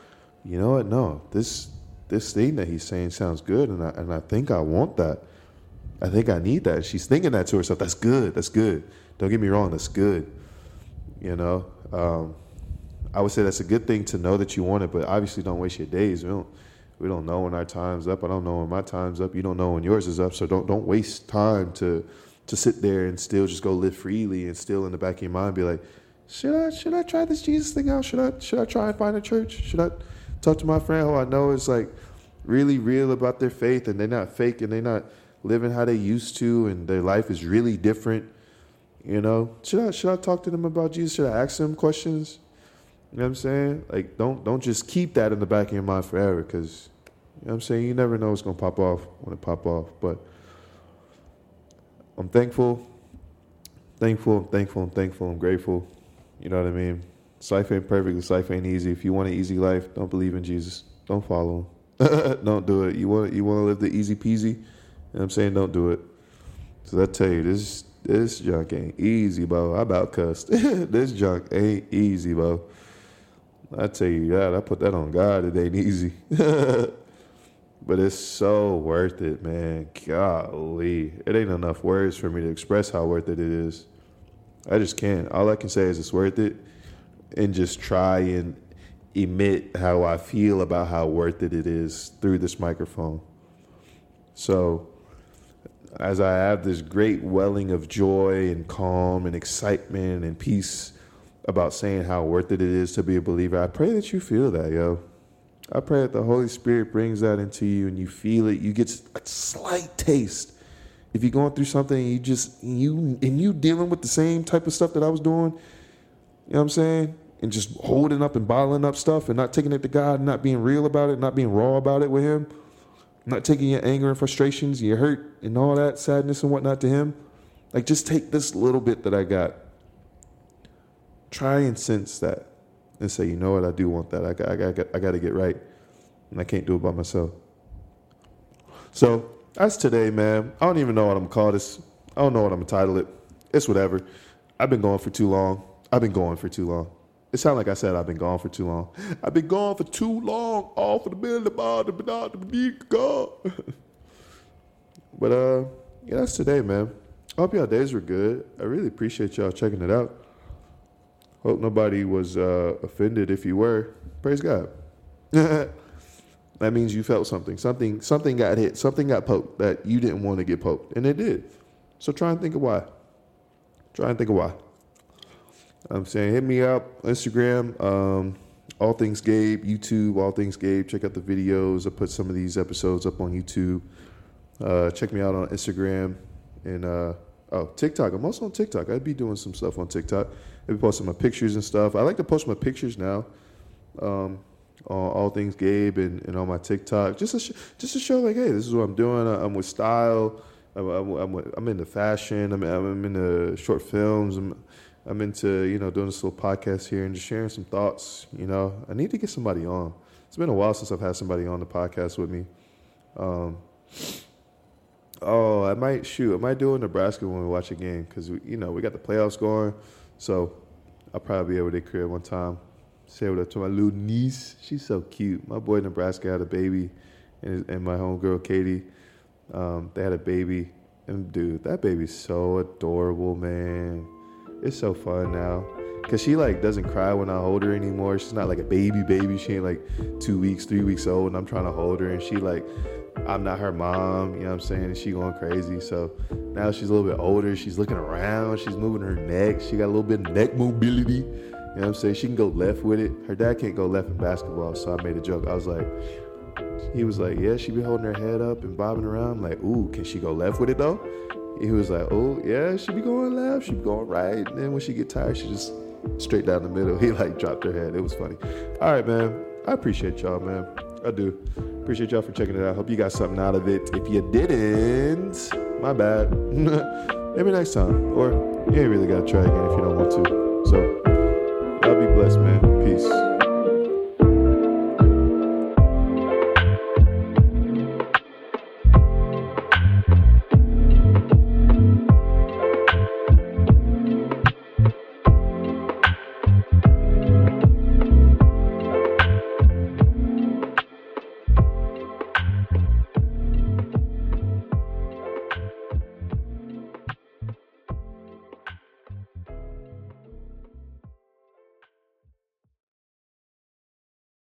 you 0.45 0.59
know 0.59 0.73
what? 0.73 0.87
No, 0.87 1.23
this 1.31 1.69
this 2.09 2.33
thing 2.33 2.57
that 2.57 2.69
he's 2.69 2.83
saying 2.83 3.11
sounds 3.11 3.41
good, 3.41 3.71
and 3.71 3.83
I 3.83 3.89
and 3.91 4.13
I 4.13 4.21
think 4.21 4.51
I 4.51 4.61
want 4.61 4.99
that. 4.99 5.23
I 6.03 6.09
think 6.11 6.29
I 6.29 6.39
need 6.39 6.65
that. 6.65 6.85
She's 6.85 7.07
thinking 7.07 7.33
that 7.33 7.47
to 7.49 7.57
herself. 7.57 7.79
That's 7.79 7.95
good. 7.95 8.35
That's 8.35 8.51
good. 8.51 8.85
Don't 9.19 9.31
get 9.31 9.41
me 9.41 9.49
wrong, 9.49 9.71
that's 9.71 9.89
good. 9.89 10.31
You 11.21 11.37
know, 11.37 11.67
um, 11.93 12.35
I 13.15 13.21
would 13.21 13.33
say 13.33 13.43
that's 13.43 13.61
a 13.61 13.65
good 13.65 13.87
thing 13.87 14.05
to 14.07 14.19
know 14.19 14.37
that 14.37 14.57
you 14.57 14.63
want 14.63 14.85
it, 14.85 14.93
but 14.93 15.07
obviously 15.07 15.43
don't 15.43 15.59
waste 15.59 15.79
your 15.79 15.87
days. 15.87 16.23
We 16.23 16.31
don't 16.31 16.47
we 16.99 17.09
don't 17.09 17.27
know 17.27 17.41
when 17.41 17.55
our 17.55 17.65
time's 17.65 18.09
up. 18.09 18.25
I 18.25 18.29
don't 18.29 18.45
know 18.45 18.59
when 18.59 18.69
my 18.69 18.81
time's 18.83 19.21
up. 19.21 19.35
You 19.35 19.43
don't 19.43 19.57
know 19.57 19.73
when 19.73 19.83
yours 19.83 20.07
is 20.07 20.19
up. 20.19 20.35
So 20.35 20.47
don't 20.47 20.67
don't 20.67 20.87
waste 20.87 21.29
time 21.29 21.73
to 21.75 22.07
to 22.47 22.57
sit 22.57 22.81
there 22.81 23.07
and 23.07 23.19
still 23.19 23.47
just 23.47 23.63
go 23.63 23.73
live 23.73 23.97
freely 23.97 24.47
and 24.47 24.57
still 24.57 24.87
in 24.87 24.93
the 24.93 24.99
back 24.99 25.17
of 25.17 25.23
your 25.23 25.31
mind 25.31 25.55
be 25.55 25.63
like, 25.63 25.83
should 26.29 26.55
I 26.55 26.71
should 26.71 26.95
I 26.95 27.03
try 27.03 27.25
this 27.25 27.43
Jesus 27.43 27.73
thing 27.73 27.91
out? 27.91 28.05
Should 28.05 28.21
I 28.21 28.39
should 28.39 28.59
I 28.59 28.65
try 28.65 28.89
and 28.89 28.99
find 28.99 29.17
a 29.17 29.21
church? 29.21 29.63
Should 29.63 29.81
I 29.81 29.91
talk 30.41 30.59
to 30.59 30.67
my 30.67 30.79
friend 30.79 31.09
who 31.09 31.15
I 31.15 31.25
know 31.25 31.51
is 31.51 31.69
like 31.69 31.89
really 32.45 32.79
real 32.79 33.13
about 33.13 33.41
their 33.41 33.51
faith 33.51 33.89
and 33.89 33.99
they're 33.99 34.07
not 34.07 34.33
fake 34.33 34.61
and 34.61 34.73
they're 34.73 34.83
not 34.83 35.05
living 35.43 35.71
how 35.71 35.85
they 35.85 35.95
used 35.95 36.37
to 36.37 36.67
and 36.69 36.87
their 36.87 37.03
life 37.03 37.31
is 37.31 37.45
really 37.45 37.77
different 37.77 38.29
you 39.07 39.21
know, 39.21 39.57
should 39.63 39.89
I 39.89 39.91
should 39.93 40.13
I 40.13 40.17
talk 40.17 40.43
to 40.45 40.51
them 40.51 40.65
about 40.65 40.93
Jesus? 40.93 41.15
Should 41.15 41.31
I 41.31 41.43
ask 41.43 41.59
them 41.59 41.77
questions? 41.77 42.39
You 43.13 43.19
know 43.19 43.25
what 43.25 43.29
I'm 43.29 43.35
saying? 43.37 43.85
Like, 43.89 44.19
don't 44.19 44.45
don't 44.45 44.63
just 44.63 44.89
keep 44.89 45.15
that 45.15 45.33
in 45.33 45.39
the 45.39 45.47
back 45.47 45.69
of 45.69 45.75
your 45.75 45.83
mind 45.83 46.05
forever, 46.05 46.43
because 46.43 46.89
you 47.41 47.47
know 47.47 47.53
what 47.53 47.55
I'm 47.55 47.61
saying. 47.61 47.87
You 47.87 47.95
never 47.95 48.19
know 48.19 48.31
what's 48.31 48.43
gonna 48.43 48.57
pop 48.57 48.81
off 48.81 49.03
when 49.21 49.33
it 49.33 49.41
pop 49.41 49.65
off. 49.65 49.91
But 50.01 50.19
I'm 52.19 52.29
thankful, 52.29 52.85
thankful, 53.99 54.39
I'm 54.39 54.49
thankful, 54.49 54.83
I'm 54.83 54.91
thankful, 54.91 55.31
I'm 55.31 55.39
grateful. 55.39 55.87
You 56.41 56.49
know 56.49 56.59
what 56.59 56.67
I 56.67 56.73
mean? 56.73 57.03
Life 57.49 57.71
ain't 57.71 57.89
perfect. 57.89 58.29
Life 58.29 58.51
ain't 58.51 58.67
easy. 58.67 58.91
If 58.91 59.05
you 59.05 59.13
want 59.13 59.29
an 59.29 59.35
easy 59.35 59.57
life, 59.57 59.95
don't 59.95 60.11
believe 60.11 60.35
in 60.35 60.43
Jesus. 60.43 60.83
Don't 61.07 61.25
follow 61.25 61.69
him. 62.01 62.45
don't 62.45 62.67
do 62.67 62.85
it. 62.85 62.97
You 62.97 63.09
want 63.09 63.33
you 63.33 63.45
want 63.45 63.61
to 63.61 63.65
live 63.67 63.79
the 63.79 63.87
easy 63.87 64.17
peasy. 64.17 64.43
You 64.43 64.55
know 64.55 64.65
what 65.13 65.23
I'm 65.23 65.31
saying? 65.31 65.55
Don't 65.55 65.73
do 65.73 65.91
it. 65.91 66.01
So 66.83 67.01
I 67.01 67.07
tell 67.07 67.29
you, 67.29 67.45
this 67.45 67.85
this 68.07 68.39
junk 68.41 68.73
ain't 68.73 68.99
easy, 69.01 69.45
bro. 69.45 69.75
I 69.75 69.83
about 69.83 70.13
cussed. 70.13 70.49
this 70.51 71.13
junk 71.13 71.49
ain't 71.53 71.93
easy, 71.93 72.35
bro. 72.35 72.63
I 73.77 73.89
tell 73.89 74.09
you 74.09 74.29
that. 74.29 74.55
I 74.55 74.61
put 74.61 74.79
that 74.81 74.95
on 74.95 75.11
God. 75.11 75.45
It 75.45 75.57
ain't 75.57 75.75
easy. 75.75 76.13
but 76.31 77.99
it's 77.99 78.19
so 78.19 78.77
worth 78.77 79.21
it, 79.23 79.43
man. 79.43 79.89
Golly. 80.07 81.15
It 81.27 81.35
ain't 81.35 81.51
enough 81.51 81.83
words 81.83 82.17
for 82.17 82.31
me 82.31 82.43
to 82.43 82.49
express 82.49 82.91
how 82.91 83.05
worth 83.05 83.29
it 83.29 83.41
it 83.41 83.53
is. 83.53 83.87
I 84.71 84.79
just 84.79 84.97
can't. 84.97 85.31
All 85.33 85.51
I 85.51 85.57
can 85.57 85.69
say 85.69 85.83
is 85.83 85.99
it's 85.99 86.13
worth 86.13 86.39
it 86.39 86.57
and 87.37 87.53
just 87.53 87.81
try 87.81 88.21
and 88.21 88.57
emit 89.15 89.77
how 89.77 90.05
I 90.05 90.17
feel 90.17 90.61
about 90.61 90.89
how 90.89 91.07
worth 91.07 91.43
it 91.43 91.53
it 91.53 91.67
is 91.67 92.13
through 92.21 92.39
this 92.39 92.61
microphone. 92.61 93.21
So, 94.35 94.89
as 96.01 96.21
I 96.21 96.33
have 96.33 96.65
this 96.65 96.83
great 96.83 97.23
welling 97.23 97.71
of 97.71 97.89
joy 97.89 98.51
and 98.51 98.67
calm 98.69 99.27
and 99.27 99.35
excitement 99.35 100.25
and 100.25 100.39
peace 100.39 100.93
about 101.49 101.73
saying 101.73 102.05
how 102.05 102.25
worth 102.25 102.53
it 102.53 102.61
it 102.61 102.69
is 102.69 102.93
to 102.93 103.03
be 103.03 103.17
a 103.17 103.23
believer, 103.23 103.63
I 103.63 103.67
pray 103.67 103.93
that 103.93 104.13
you 104.13 104.21
feel 104.21 104.51
that, 104.51 104.73
yo. 104.73 105.01
I 105.73 105.81
pray 105.81 106.03
that 106.03 106.13
the 106.13 106.23
Holy 106.23 106.49
Spirit 106.49 106.93
brings 106.93 107.21
that 107.21 107.39
into 107.39 107.67
you 107.67 107.89
and 107.89 107.99
you 107.99 108.07
feel 108.07 108.47
it. 108.47 108.61
You 108.61 108.73
get 108.73 108.91
a 109.15 109.21
slight 109.27 109.91
taste. 109.97 110.53
If 111.13 111.23
you're 111.23 111.31
going 111.31 111.53
through 111.53 111.65
something, 111.65 112.07
you 112.07 112.19
just 112.19 112.63
you 112.63 113.19
and 113.23 113.41
you 113.41 113.53
dealing 113.53 113.89
with 113.89 114.03
the 114.03 114.09
same 114.09 114.45
type 114.45 114.67
of 114.67 114.75
stuff 114.75 114.93
that 114.93 115.03
I 115.03 115.09
was 115.09 115.21
doing, 115.21 115.53
you 115.53 116.53
know 116.53 116.59
what 116.59 116.61
I'm 116.61 116.69
saying? 116.69 117.19
And 117.43 117.51
just 117.51 117.75
holding 117.81 118.23
up 118.23 118.37
and 118.37 118.47
bottling 118.47 118.85
up 118.85 118.97
stuff 118.97 119.29
and 119.29 119.37
not 119.37 119.53
taking 119.53 119.73
it 119.73 119.83
to 119.83 119.89
God, 119.89 120.21
not 120.21 120.43
being 120.43 120.59
real 120.59 120.85
about 120.85 121.11
it, 121.11 121.19
not 121.19 121.35
being 121.35 121.51
raw 121.51 121.77
about 121.77 122.03
it 122.03 122.11
with 122.11 122.23
Him 122.23 122.47
not 123.27 123.45
taking 123.45 123.69
your 123.69 123.85
anger 123.85 124.09
and 124.09 124.19
frustrations, 124.19 124.81
your 124.81 124.97
hurt 124.97 125.37
and 125.43 125.59
all 125.59 125.75
that 125.75 125.99
sadness 125.99 126.43
and 126.43 126.53
whatnot 126.53 126.81
to 126.83 126.89
Him. 126.89 127.15
Like, 127.73 127.85
just 127.85 128.07
take 128.07 128.31
this 128.31 128.55
little 128.55 128.81
bit 128.81 129.03
that 129.03 129.13
I 129.13 129.25
got. 129.25 129.55
Try 131.31 131.61
and 131.61 131.79
sense 131.79 132.21
that 132.21 132.47
and 133.01 133.11
say, 133.11 133.27
you 133.27 133.37
know 133.37 133.53
what, 133.53 133.65
I 133.65 133.73
do 133.73 133.89
want 133.89 134.11
that. 134.11 134.25
I 134.25 134.33
got, 134.33 134.49
I 134.49 134.73
got, 134.73 134.87
I 134.95 134.99
got 135.01 135.11
to 135.11 135.19
get 135.19 135.35
right. 135.35 135.57
And 136.31 136.41
I 136.41 136.45
can't 136.45 136.65
do 136.65 136.77
it 136.77 136.83
by 136.83 136.93
myself. 136.93 137.31
So, 138.93 139.31
that's 139.55 139.77
today, 139.77 140.11
man. 140.11 140.53
I 140.61 140.67
don't 140.67 140.79
even 140.79 140.95
know 140.95 141.07
what 141.07 141.17
I'm 141.17 141.25
going 141.25 141.29
to 141.29 141.35
call 141.35 141.53
this. 141.53 141.81
I 142.17 142.23
don't 142.23 142.33
know 142.33 142.43
what 142.43 142.53
I'm 142.53 142.61
going 142.61 142.67
to 142.67 142.75
title 142.75 142.99
it. 142.99 143.07
It's 143.53 143.69
whatever. 143.69 144.01
I've 144.61 144.71
been 144.71 144.81
going 144.81 144.99
for 144.99 145.11
too 145.11 145.29
long. 145.29 145.63
I've 145.93 146.01
been 146.01 146.13
going 146.13 146.37
for 146.37 146.49
too 146.49 146.67
long. 146.67 146.91
It 147.37 147.41
sounds 147.41 147.59
like 147.59 147.69
I 147.69 147.75
said 147.75 147.95
I've 147.95 148.07
been 148.07 148.17
gone 148.17 148.39
for 148.39 148.49
too 148.49 148.67
long. 148.67 148.89
I've 149.23 149.35
been 149.35 149.47
gone 149.47 149.77
for 149.77 149.85
too 149.85 150.21
long. 150.21 150.71
All 150.75 150.99
for 150.99 151.11
the 151.11 151.41
the 151.41 151.51
bar, 151.51 151.85
the 151.85 152.77
God. 152.89 153.31
But 155.19 155.33
uh, 155.33 155.65
yeah, 156.07 156.17
that's 156.17 156.35
today, 156.35 156.63
man. 156.63 156.91
I 157.37 157.43
hope 157.43 157.53
y'all 157.53 157.67
days 157.67 157.93
were 157.93 158.01
good. 158.01 158.47
I 158.59 158.63
really 158.63 158.87
appreciate 158.87 159.37
y'all 159.37 159.53
checking 159.53 159.83
it 159.83 159.91
out. 159.91 160.25
Hope 161.43 161.61
nobody 161.61 162.05
was 162.05 162.39
uh, 162.39 162.77
offended. 162.83 163.31
If 163.31 163.45
you 163.45 163.57
were, 163.57 163.95
praise 164.23 164.41
God. 164.41 164.71
that 165.33 165.71
means 166.59 166.95
you 166.95 167.03
felt 167.03 167.27
something. 167.27 167.59
Something 167.59 168.01
something 168.01 168.39
got 168.39 168.57
hit. 168.57 168.79
Something 168.79 169.09
got 169.09 169.27
poked 169.27 169.59
that 169.59 169.85
you 169.85 170.01
didn't 170.01 170.23
want 170.23 170.39
to 170.39 170.45
get 170.45 170.63
poked, 170.63 170.97
and 170.97 171.05
it 171.05 171.19
did. 171.19 171.45
So 171.99 172.13
try 172.13 172.31
and 172.31 172.41
think 172.41 172.55
of 172.55 172.63
why. 172.63 172.85
Try 173.93 174.09
and 174.09 174.17
think 174.17 174.31
of 174.31 174.37
why. 174.37 174.55
I'm 175.91 176.05
saying 176.05 176.35
hit 176.35 176.45
me 176.45 176.63
up 176.63 177.03
Instagram, 177.03 177.81
um, 177.83 178.37
all 178.81 178.93
things 178.93 179.21
Gabe, 179.21 179.65
YouTube, 179.65 180.17
all 180.17 180.33
things 180.33 180.57
Gabe. 180.57 180.89
Check 180.89 181.05
out 181.05 181.15
the 181.15 181.21
videos. 181.21 181.87
I 181.87 181.91
put 181.91 182.11
some 182.11 182.29
of 182.29 182.35
these 182.35 182.59
episodes 182.59 183.07
up 183.07 183.21
on 183.21 183.33
YouTube. 183.33 183.81
Uh, 184.61 184.91
check 184.91 185.13
me 185.13 185.21
out 185.21 185.35
on 185.35 185.49
Instagram 185.49 186.17
and 186.65 186.85
uh, 186.85 187.13
oh 187.53 187.67
TikTok. 187.77 188.13
I'm 188.13 188.25
also 188.25 188.47
on 188.47 188.53
TikTok. 188.53 188.91
I'd 188.91 189.05
be 189.05 189.15
doing 189.15 189.37
some 189.37 189.55
stuff 189.55 189.79
on 189.79 189.87
TikTok. 189.87 190.29
I'd 190.69 190.73
be 190.73 190.79
posting 190.79 191.07
my 191.07 191.13
pictures 191.13 191.55
and 191.55 191.63
stuff. 191.63 191.95
I 191.95 192.01
like 192.03 192.17
to 192.17 192.25
post 192.25 192.47
my 192.47 192.55
pictures 192.55 192.99
now. 192.99 193.27
Um, 194.01 194.41
on 194.89 195.11
all 195.13 195.31
things 195.31 195.57
Gabe 195.57 195.99
and, 195.99 196.23
and 196.29 196.37
on 196.37 196.47
my 196.47 196.59
TikTok, 196.59 197.17
just 197.17 197.33
to 197.33 197.41
sh- 197.41 197.53
just 197.79 197.95
to 197.95 197.99
show 197.99 198.21
like, 198.21 198.37
hey, 198.37 198.51
this 198.51 198.67
is 198.67 198.75
what 198.75 198.83
I'm 198.83 198.95
doing. 198.95 199.27
I'm 199.27 199.55
with 199.55 199.67
style. 199.67 200.43
I'm, 200.77 200.89
I'm, 200.89 201.13
I'm, 201.13 201.53
I'm 201.57 201.69
into 201.69 201.87
fashion. 201.87 202.53
I'm, 202.53 202.63
I'm 202.63 203.05
into 203.05 203.57
short 203.57 203.83
films. 203.83 204.37
I'm, 204.37 204.63
I'm 205.07 205.21
into 205.21 205.63
you 205.63 205.79
know 205.79 205.91
doing 205.91 206.07
this 206.07 206.23
little 206.23 206.39
podcast 206.39 206.89
here 206.89 207.05
and 207.05 207.15
just 207.15 207.27
sharing 207.27 207.49
some 207.49 207.65
thoughts. 207.65 208.27
You 208.37 208.47
know, 208.47 208.75
I 208.89 208.95
need 208.95 209.11
to 209.13 209.19
get 209.19 209.31
somebody 209.31 209.65
on. 209.65 209.95
it's 210.27 210.37
been 210.37 210.49
a 210.49 210.55
while 210.55 210.75
since 210.75 210.91
I've 210.91 211.01
had 211.01 211.15
somebody 211.15 211.47
on 211.47 211.61
the 211.61 211.67
podcast 211.67 212.19
with 212.19 212.29
me. 212.29 212.45
Um, 213.17 213.59
oh, 215.23 215.63
I 215.63 215.75
might 215.75 216.05
shoot. 216.05 216.35
I 216.35 216.39
might 216.39 216.59
do 216.59 216.75
in 216.75 216.81
Nebraska 216.81 217.27
when 217.27 217.41
we 217.41 217.47
watch 217.47 217.71
a 217.71 217.77
game 217.77 218.03
because 218.03 218.29
you 218.29 218.57
know 218.57 218.73
we 218.73 218.83
got 218.83 218.93
the 218.93 218.99
playoffs 218.99 219.39
going, 219.39 219.73
so 220.19 220.53
I'll 221.15 221.21
probably 221.21 221.55
be 221.55 221.59
able 221.59 221.71
to 221.71 221.81
crib 221.81 222.11
one 222.11 222.23
time. 222.23 222.59
Say 223.07 223.29
what 223.29 223.39
up 223.39 223.51
to 223.51 223.61
my 223.61 223.67
little 223.67 223.93
niece. 223.93 224.57
She's 224.61 224.85
so 224.85 225.03
cute. 225.03 225.47
My 225.47 225.61
boy 225.61 225.79
Nebraska 225.79 226.29
had 226.29 226.41
a 226.41 226.45
baby, 226.47 226.91
and, 227.43 227.65
and 227.71 227.85
my 227.85 227.95
homegirl 227.95 228.43
Katie, 228.43 228.83
um, 229.55 229.93
they 229.95 230.03
had 230.03 230.13
a 230.13 230.19
baby. 230.19 230.71
And 231.07 231.31
dude, 231.31 231.63
that 231.63 231.81
baby's 231.81 232.13
so 232.13 232.59
adorable, 232.59 233.37
man. 233.37 234.16
It's 234.63 234.79
so 234.79 234.95
fun 234.95 235.33
now. 235.33 235.65
Cause 236.05 236.23
she 236.23 236.37
like 236.37 236.63
doesn't 236.63 236.85
cry 236.85 237.13
when 237.13 237.29
I 237.29 237.39
hold 237.39 237.65
her 237.65 237.75
anymore. 237.75 238.17
She's 238.19 238.33
not 238.33 238.49
like 238.49 238.59
a 238.59 238.65
baby 238.65 239.03
baby. 239.03 239.37
She 239.39 239.55
ain't 239.55 239.65
like 239.65 239.81
two 240.21 240.39
weeks, 240.39 240.65
three 240.65 240.85
weeks 240.85 241.07
old, 241.07 241.29
and 241.29 241.37
I'm 241.37 241.47
trying 241.47 241.65
to 241.65 241.73
hold 241.73 242.01
her, 242.01 242.13
and 242.13 242.23
she 242.23 242.37
like, 242.37 242.65
I'm 243.27 243.43
not 243.43 243.59
her 243.59 243.73
mom. 243.73 244.35
You 244.35 244.43
know 244.43 244.47
what 244.47 244.53
I'm 244.55 244.61
saying? 244.61 244.95
She 244.95 245.11
going 245.11 245.35
crazy. 245.35 245.81
So 245.81 246.13
now 246.31 246.71
she's 246.71 246.91
a 246.91 246.95
little 246.95 247.11
bit 247.11 247.19
older. 247.19 247.57
She's 247.57 247.77
looking 247.77 247.97
around. 247.97 248.61
She's 248.61 248.77
moving 248.77 249.03
her 249.03 249.17
neck. 249.17 249.61
She 249.61 249.77
got 249.77 249.87
a 249.87 249.93
little 249.93 250.05
bit 250.05 250.21
of 250.21 250.33
neck 250.33 250.55
mobility. 250.55 251.15
You 251.15 251.83
know 251.83 251.89
what 251.89 251.89
I'm 251.89 251.95
saying? 251.95 252.15
She 252.15 252.29
can 252.29 252.37
go 252.37 252.49
left 252.49 252.85
with 252.85 253.01
it. 253.01 253.11
Her 253.27 253.35
dad 253.35 253.59
can't 253.59 253.75
go 253.75 253.87
left 253.87 254.09
in 254.09 254.17
basketball, 254.17 254.77
so 254.77 254.97
I 254.97 255.03
made 255.03 255.17
a 255.17 255.21
joke. 255.21 255.49
I 255.49 255.55
was 255.55 255.67
like, 255.67 255.87
he 256.95 257.05
was 257.05 257.19
like, 257.19 257.39
yeah, 257.39 257.57
she 257.57 257.73
be 257.73 257.83
holding 257.83 258.07
her 258.07 258.15
head 258.15 258.41
up 258.41 258.63
and 258.63 258.77
bobbing 258.77 259.05
around. 259.05 259.33
I'm 259.33 259.43
like, 259.43 259.63
ooh, 259.63 259.91
can 259.93 260.05
she 260.05 260.19
go 260.19 260.33
left 260.33 260.61
with 260.61 260.71
it 260.71 260.79
though? 260.79 261.01
He 261.61 261.71
was 261.71 261.91
like, 261.91 262.09
oh 262.11 262.41
yeah, 262.45 262.77
she 262.77 262.93
be 262.93 263.01
going 263.01 263.35
left, 263.35 263.67
she 263.67 263.73
be 263.73 263.83
going 263.83 264.07
right. 264.07 264.49
And 264.49 264.59
then 264.59 264.73
when 264.73 264.81
she 264.81 264.93
get 264.93 265.09
tired, 265.09 265.37
she 265.37 265.49
just 265.49 265.73
straight 266.19 266.47
down 266.47 266.63
the 266.63 266.69
middle. 266.69 266.99
He 267.07 267.13
like 267.13 267.39
dropped 267.39 267.65
her 267.65 267.73
head. 267.73 267.95
It 267.95 268.01
was 268.01 268.15
funny. 268.15 268.37
All 268.81 268.93
right, 268.93 269.07
man. 269.07 269.45
I 269.67 269.73
appreciate 269.73 270.21
y'all, 270.23 270.41
man. 270.41 270.67
I 271.05 271.11
do. 271.11 271.39
Appreciate 271.83 272.13
y'all 272.13 272.23
for 272.23 272.33
checking 272.33 272.57
it 272.57 272.63
out. 272.63 272.77
Hope 272.77 272.89
you 272.89 272.97
got 272.97 273.13
something 273.13 273.39
out 273.39 273.55
of 273.55 273.69
it. 273.69 273.91
If 273.93 274.09
you 274.09 274.29
didn't, 274.33 275.51
my 275.81 275.93
bad. 275.93 276.33
Maybe 277.37 277.51
next 277.51 277.75
time. 277.75 278.13
Or 278.13 278.31
you 278.71 278.81
ain't 278.81 278.91
really 278.91 279.07
gotta 279.07 279.27
try 279.27 279.41
again 279.41 279.65
if 279.65 279.73
you 279.73 279.85
don't 279.85 279.97
want 279.97 280.11
to. 280.13 280.63
So, 280.67 281.03
y'all 281.85 282.01
be 282.01 282.13
blessed, 282.15 282.39
man. 282.41 282.85
Peace. 282.85 283.26